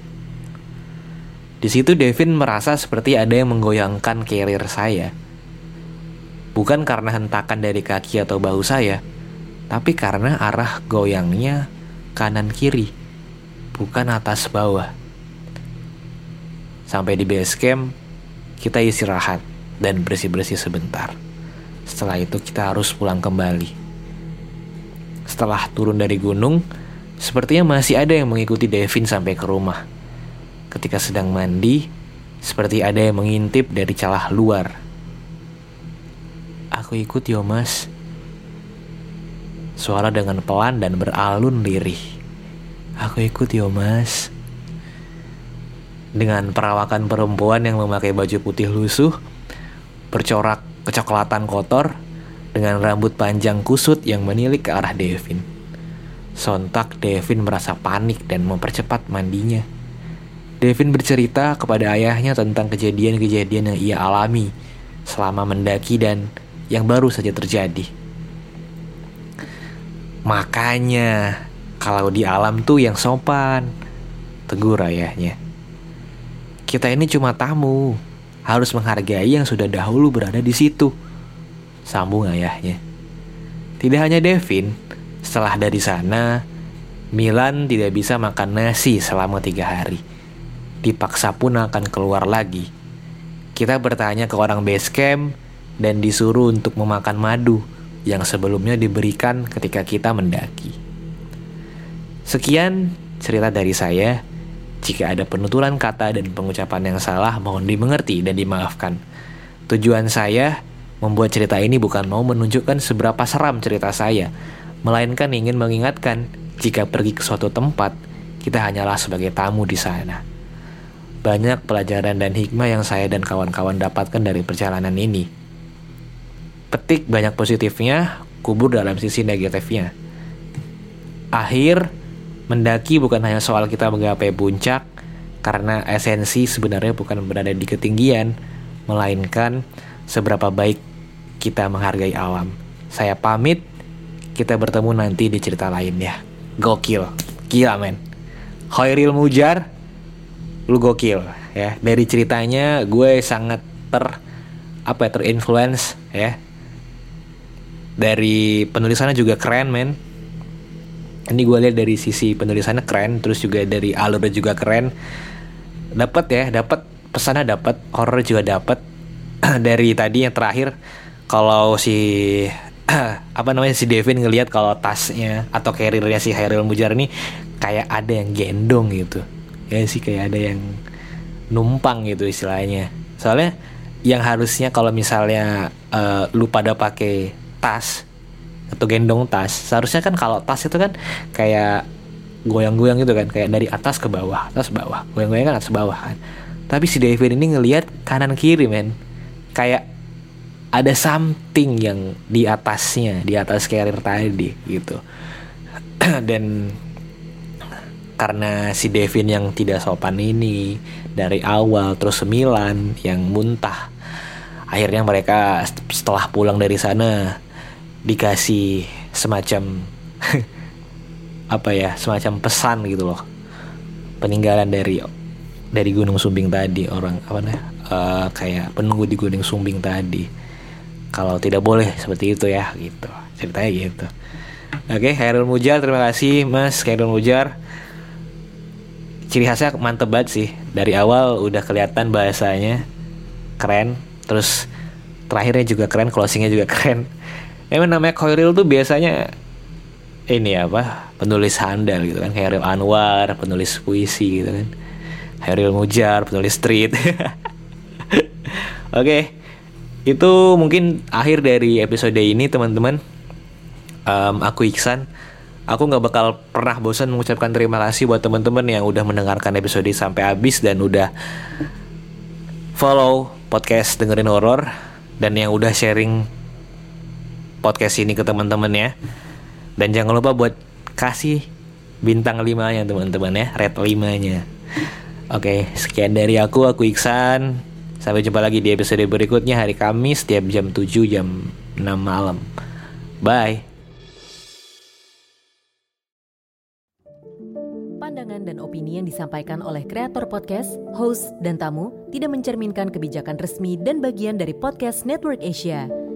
Di 1.64 1.72
situ 1.72 1.96
Devin 1.96 2.36
merasa 2.36 2.76
seperti 2.76 3.16
ada 3.16 3.32
yang 3.32 3.56
menggoyangkan 3.56 4.28
carrier 4.28 4.68
saya. 4.68 5.16
Bukan 6.52 6.84
karena 6.84 7.16
hentakan 7.16 7.64
dari 7.64 7.80
kaki 7.80 8.22
atau 8.28 8.38
bahu 8.38 8.60
saya, 8.62 9.00
tapi 9.72 9.96
karena 9.96 10.36
arah 10.36 10.84
goyangnya 10.86 11.72
kanan 12.14 12.52
kiri, 12.52 12.92
bukan 13.76 14.12
atas 14.12 14.52
bawah. 14.52 14.92
Sampai 16.86 17.18
di 17.18 17.26
base 17.26 17.56
camp, 17.58 17.92
kita 18.60 18.80
istirahat 18.84 19.42
dan 19.82 20.06
bersih-bersih 20.06 20.56
sebentar. 20.56 21.25
Setelah 21.96 22.20
itu 22.20 22.44
kita 22.44 22.76
harus 22.76 22.92
pulang 22.92 23.24
kembali. 23.24 23.72
Setelah 25.24 25.72
turun 25.72 25.96
dari 25.96 26.20
gunung, 26.20 26.60
sepertinya 27.16 27.80
masih 27.80 27.96
ada 27.96 28.12
yang 28.12 28.28
mengikuti 28.28 28.68
Devin 28.68 29.08
sampai 29.08 29.32
ke 29.32 29.48
rumah. 29.48 29.88
Ketika 30.68 31.00
sedang 31.00 31.32
mandi, 31.32 31.88
seperti 32.44 32.84
ada 32.84 33.00
yang 33.00 33.24
mengintip 33.24 33.72
dari 33.72 33.96
celah 33.96 34.28
luar. 34.28 34.76
Aku 36.68 37.00
ikut 37.00 37.24
yo 37.32 37.48
mas. 37.48 37.88
Suara 39.80 40.12
dengan 40.12 40.44
pelan 40.44 40.84
dan 40.84 41.00
beralun 41.00 41.64
lirih. 41.64 42.20
Aku 43.00 43.24
ikut 43.24 43.56
yo 43.56 43.72
mas 43.72 44.36
dengan 46.12 46.52
perawakan 46.52 47.08
perempuan 47.08 47.64
yang 47.64 47.80
memakai 47.80 48.12
baju 48.12 48.36
putih 48.44 48.68
lusuh, 48.68 49.16
bercorak 50.12 50.75
kecoklatan 50.86 51.50
kotor, 51.50 51.98
dengan 52.56 52.80
rambut 52.80 53.20
panjang 53.20 53.60
kusut 53.68 54.08
yang 54.08 54.24
menilik 54.24 54.64
ke 54.64 54.72
arah 54.72 54.96
Devin. 54.96 55.44
Sontak 56.32 56.96
Devin 57.04 57.44
merasa 57.44 57.76
panik 57.76 58.24
dan 58.32 58.48
mempercepat 58.48 59.12
mandinya. 59.12 59.60
Devin 60.64 60.96
bercerita 60.96 61.60
kepada 61.60 61.92
ayahnya 61.92 62.32
tentang 62.32 62.72
kejadian-kejadian 62.72 63.76
yang 63.76 63.80
ia 63.80 63.98
alami 64.00 64.56
selama 65.04 65.44
mendaki 65.44 66.00
dan 66.00 66.32
yang 66.72 66.88
baru 66.88 67.12
saja 67.12 67.36
terjadi. 67.36 67.92
Makanya, 70.24 71.44
kalau 71.78 72.08
di 72.10 72.24
alam 72.24 72.64
tuh 72.64 72.82
yang 72.82 72.96
sopan, 72.96 73.68
tegur 74.48 74.80
ayahnya. 74.82 75.38
Kita 76.66 76.90
ini 76.90 77.06
cuma 77.06 77.36
tamu, 77.36 77.94
harus 78.46 78.70
menghargai 78.78 79.26
yang 79.26 79.44
sudah 79.44 79.66
dahulu 79.66 80.14
berada 80.14 80.38
di 80.38 80.54
situ. 80.54 80.94
Sambung 81.82 82.30
ayahnya. 82.30 82.78
Tidak 83.82 84.00
hanya 84.00 84.22
Devin, 84.22 84.72
setelah 85.26 85.58
dari 85.58 85.82
sana, 85.82 86.46
Milan 87.10 87.66
tidak 87.66 87.92
bisa 87.98 88.22
makan 88.22 88.54
nasi 88.54 89.02
selama 89.02 89.42
tiga 89.42 89.66
hari. 89.66 89.98
Dipaksa 90.86 91.34
pun 91.34 91.58
akan 91.58 91.90
keluar 91.90 92.30
lagi. 92.30 92.70
Kita 93.58 93.82
bertanya 93.82 94.30
ke 94.30 94.38
orang 94.38 94.62
base 94.62 94.94
camp 94.94 95.34
dan 95.82 96.00
disuruh 96.00 96.54
untuk 96.54 96.78
memakan 96.78 97.18
madu 97.18 97.66
yang 98.06 98.22
sebelumnya 98.22 98.78
diberikan 98.78 99.50
ketika 99.50 99.82
kita 99.82 100.14
mendaki. 100.14 100.76
Sekian 102.26 102.94
cerita 103.18 103.50
dari 103.50 103.74
saya. 103.74 104.22
Jika 104.86 105.18
ada 105.18 105.26
penuturan 105.26 105.82
kata 105.82 106.14
dan 106.14 106.30
pengucapan 106.30 106.94
yang 106.94 107.00
salah, 107.02 107.42
mohon 107.42 107.66
dimengerti 107.66 108.22
dan 108.22 108.38
dimaafkan. 108.38 109.02
Tujuan 109.66 110.06
saya 110.14 110.62
membuat 111.02 111.34
cerita 111.34 111.58
ini 111.58 111.82
bukan 111.82 112.06
mau 112.06 112.22
menunjukkan 112.22 112.78
seberapa 112.78 113.26
seram 113.26 113.58
cerita 113.66 113.90
saya, 113.90 114.30
melainkan 114.86 115.34
ingin 115.34 115.58
mengingatkan 115.58 116.30
jika 116.62 116.86
pergi 116.86 117.18
ke 117.18 117.26
suatu 117.26 117.50
tempat, 117.50 117.98
kita 118.46 118.62
hanyalah 118.62 118.94
sebagai 118.94 119.34
tamu 119.34 119.66
di 119.66 119.74
sana. 119.74 120.22
banyak 121.26 121.66
pelajaran 121.66 122.22
dan 122.22 122.38
hikmah 122.38 122.70
yang 122.70 122.86
saya 122.86 123.10
dan 123.10 123.26
kawan-kawan 123.26 123.82
dapatkan 123.82 124.22
dari 124.22 124.46
perjalanan 124.46 124.94
ini. 124.94 125.26
Petik 126.70 127.10
banyak 127.10 127.34
positifnya, 127.34 128.22
kubur 128.46 128.70
dalam 128.70 128.94
sisi 129.02 129.26
negatifnya. 129.26 129.90
Akhir, 131.34 131.90
mendaki 132.46 133.02
bukan 133.02 133.22
hanya 133.26 133.42
soal 133.42 133.66
kita 133.66 133.90
menggapai 133.90 134.30
puncak, 134.34 134.86
karena 135.46 135.86
esensi 135.86 136.50
sebenarnya 136.50 136.98
bukan 136.98 137.22
berada 137.26 137.54
di 137.54 137.66
ketinggian, 137.66 138.34
melainkan 138.90 139.66
seberapa 140.06 140.50
baik 140.50 140.78
kita 141.42 141.70
menghargai 141.70 142.14
alam. 142.18 142.54
Saya 142.90 143.14
pamit, 143.18 143.62
kita 144.34 144.58
bertemu 144.58 144.92
nanti 144.94 145.30
di 145.30 145.38
cerita 145.38 145.70
lainnya. 145.70 146.22
Gokil, 146.58 147.06
gila 147.50 147.78
men. 147.78 147.98
Khairil 148.72 149.14
Mujar, 149.14 149.70
lu 150.66 150.82
gokil 150.82 151.22
ya. 151.54 151.78
Dari 151.78 152.04
ceritanya 152.10 152.82
gue 152.84 153.22
sangat 153.22 153.62
ter 153.94 154.06
apa 154.86 155.02
ya 155.06 155.12
terinfluence 155.14 155.98
ya. 156.10 156.38
Dari 157.96 158.68
penulisannya 158.68 159.16
juga 159.16 159.38
keren 159.38 159.70
men. 159.70 159.90
Ini 161.26 161.42
gue 161.42 161.58
lihat 161.58 161.76
dari 161.76 161.98
sisi 161.98 162.38
penulisannya 162.38 162.86
keren, 162.86 163.22
terus 163.22 163.42
juga 163.42 163.66
dari 163.66 163.98
alurnya 163.98 164.30
juga 164.30 164.54
keren. 164.54 164.94
Dapat 165.96 166.26
ya, 166.30 166.44
dapat 166.54 166.86
pesannya 167.10 167.48
dapat, 167.48 167.82
horror 167.96 168.22
juga 168.22 168.46
dapat. 168.46 168.96
dari 169.68 169.94
tadi 169.94 170.26
yang 170.26 170.34
terakhir 170.34 170.76
kalau 171.26 171.78
si 171.78 171.98
apa 173.40 173.50
namanya 173.54 173.74
si 173.74 173.90
Devin 173.90 174.22
ngelihat 174.22 174.50
kalau 174.50 174.78
tasnya 174.78 175.50
atau 175.50 175.74
carriernya 175.74 176.22
si 176.22 176.32
Hairil 176.32 176.66
Mujar 176.66 176.94
ini 176.94 177.10
kayak 177.58 177.90
ada 177.90 178.12
yang 178.14 178.30
gendong 178.36 178.94
gitu 178.94 179.26
ya 179.74 179.82
sih 179.90 180.02
kayak 180.02 180.30
ada 180.34 180.54
yang 180.54 180.60
numpang 181.50 182.06
gitu 182.06 182.30
istilahnya 182.30 182.94
soalnya 183.18 183.58
yang 184.06 184.22
harusnya 184.22 184.70
kalau 184.70 184.94
misalnya 184.94 185.74
uh, 185.90 186.30
lu 186.38 186.46
pada 186.46 186.78
pakai 186.78 187.34
tas 187.58 188.06
atau 188.72 188.86
gendong 188.90 189.30
tas 189.30 189.52
seharusnya 189.52 190.02
kan 190.02 190.18
kalau 190.18 190.42
tas 190.42 190.66
itu 190.66 190.76
kan 190.76 190.92
kayak 191.32 191.86
goyang-goyang 192.46 193.02
gitu 193.02 193.14
kan 193.18 193.28
kayak 193.30 193.50
dari 193.50 193.66
atas 193.66 193.98
ke 193.98 194.06
bawah 194.06 194.54
atas 194.54 194.70
bawah. 194.70 195.02
Goyang-goyang 195.18 195.54
kan 195.54 195.56
atas 195.58 195.74
bawah 195.74 195.98
kan. 195.98 196.18
Tapi 196.66 196.86
si 196.86 196.98
Devin 197.02 197.38
ini 197.38 197.58
ngelihat 197.58 197.90
kanan 198.06 198.38
kiri 198.38 198.70
men. 198.70 198.94
Kayak 199.54 199.90
ada 200.70 200.94
something 200.94 201.78
yang 201.82 202.14
di 202.30 202.46
atasnya 202.46 203.26
di 203.26 203.34
atas 203.34 203.66
carrier 203.66 203.98
tadi 204.02 204.54
gitu. 204.70 205.02
Dan 206.30 206.70
karena 208.16 208.72
si 208.72 208.88
Devin 208.94 209.28
yang 209.28 209.46
tidak 209.52 209.84
sopan 209.84 210.16
ini 210.22 210.80
dari 211.12 211.44
awal 211.44 212.00
terus 212.00 212.24
sembilan 212.24 213.04
yang 213.04 213.28
muntah 213.28 213.92
akhirnya 214.72 215.04
mereka 215.04 215.68
setelah 215.92 216.32
pulang 216.32 216.56
dari 216.56 216.80
sana 216.80 217.36
dikasih 218.06 218.86
semacam 219.10 219.82
apa 221.56 221.70
ya 221.74 221.98
semacam 221.98 222.38
pesan 222.40 222.86
gitu 222.86 223.10
loh. 223.10 223.22
Peninggalan 224.22 224.70
dari 224.70 225.02
dari 225.74 225.92
Gunung 225.92 226.22
Sumbing 226.22 226.48
tadi 226.48 226.88
orang 226.88 227.20
apa 227.26 227.40
nih 227.42 227.60
uh, 227.90 228.28
kayak 228.32 228.78
penunggu 228.78 229.10
di 229.10 229.18
Gunung 229.18 229.42
Sumbing 229.42 229.82
tadi. 229.82 230.30
Kalau 231.10 231.42
tidak 231.42 231.66
boleh 231.66 231.90
seperti 231.98 232.38
itu 232.38 232.46
ya 232.46 232.72
gitu. 232.78 233.10
Ceritanya 233.42 233.70
gitu. 233.74 234.06
Oke 234.86 235.18
Khairul 235.18 235.50
Mujar 235.50 235.82
terima 235.82 236.06
kasih 236.08 236.46
Mas 236.46 236.86
Khairul 236.86 237.10
Mujar. 237.10 237.58
Ciri 239.26 239.50
khasnya 239.50 239.74
mantep 239.82 240.08
banget 240.08 240.30
sih. 240.30 240.48
Dari 240.72 240.94
awal 240.94 241.42
udah 241.42 241.66
kelihatan 241.66 242.14
bahasanya 242.14 242.86
keren 243.58 243.98
terus 244.30 244.70
terakhirnya 245.26 245.66
juga 245.66 245.86
keren 245.90 246.14
closingnya 246.14 246.52
juga 246.52 246.70
keren 246.70 247.10
emang 247.70 247.90
namanya 247.90 248.14
Khairul 248.18 248.54
tuh 248.54 248.66
biasanya 248.66 249.30
ini 250.26 250.58
apa 250.58 251.14
penulis 251.22 251.58
handal 251.62 252.02
gitu 252.06 252.20
kan. 252.22 252.34
Khairul 252.34 252.66
Anwar 252.66 253.38
penulis 253.38 253.78
puisi 253.82 254.42
gitu 254.44 254.52
kan. 254.52 254.68
Khairul 255.46 255.72
Mujar 255.74 256.26
penulis 256.26 256.58
street. 256.58 256.98
Oke 258.96 259.02
okay 259.02 259.24
itu 260.06 260.32
mungkin 260.54 261.02
akhir 261.10 261.42
dari 261.42 261.82
episode 261.82 262.14
ini 262.14 262.46
teman-teman. 262.46 263.02
Um, 264.06 264.46
aku 264.46 264.70
Iksan. 264.70 265.10
Aku 265.66 265.90
nggak 265.90 266.04
bakal 266.06 266.26
pernah 266.54 266.78
bosan 266.78 267.10
mengucapkan 267.10 267.50
terima 267.50 267.82
kasih 267.82 268.06
buat 268.06 268.22
teman-teman 268.22 268.62
yang 268.70 268.86
udah 268.86 269.02
mendengarkan 269.02 269.58
episode 269.58 269.90
sampai 269.98 270.30
habis 270.30 270.62
dan 270.62 270.78
udah 270.78 271.10
follow 272.78 273.34
podcast 273.50 273.98
dengerin 273.98 274.30
horor 274.30 274.70
dan 275.18 275.34
yang 275.34 275.50
udah 275.50 275.74
sharing 275.74 276.30
podcast 277.66 277.98
ini 277.98 278.14
ke 278.14 278.22
teman-teman 278.22 278.70
ya 278.70 278.94
dan 279.74 279.90
jangan 279.90 280.14
lupa 280.14 280.38
buat 280.38 280.54
kasih 280.94 281.42
bintang 282.06 282.46
5 282.46 282.54
nya 282.54 282.86
teman-teman 282.86 283.34
ya 283.34 283.48
red 283.58 283.74
5 283.74 283.82
nya 284.22 284.46
oke 285.34 285.74
sekian 285.74 286.14
dari 286.14 286.38
aku 286.38 286.70
aku 286.70 286.86
Iksan 286.86 287.74
Sampai 288.06 288.22
jumpa 288.22 288.38
lagi 288.38 288.62
di 288.62 288.70
episode 288.70 289.02
berikutnya 289.10 289.58
hari 289.58 289.74
Kamis 289.74 290.22
setiap 290.22 290.46
jam 290.54 290.70
7 290.70 291.10
jam 291.10 291.50
6 291.74 291.82
malam. 291.98 292.38
Bye. 293.18 293.66
Pandangan 297.98 298.46
dan 298.46 298.62
opini 298.62 299.02
yang 299.02 299.10
disampaikan 299.10 299.66
oleh 299.66 299.82
kreator 299.90 300.30
podcast, 300.30 300.78
host, 300.94 301.34
dan 301.42 301.58
tamu 301.58 301.90
tidak 302.14 302.30
mencerminkan 302.30 302.94
kebijakan 302.94 303.42
resmi 303.42 303.74
dan 303.82 304.06
bagian 304.06 304.38
dari 304.38 304.54
podcast 304.54 305.10
Network 305.10 305.42
Asia. 305.42 306.05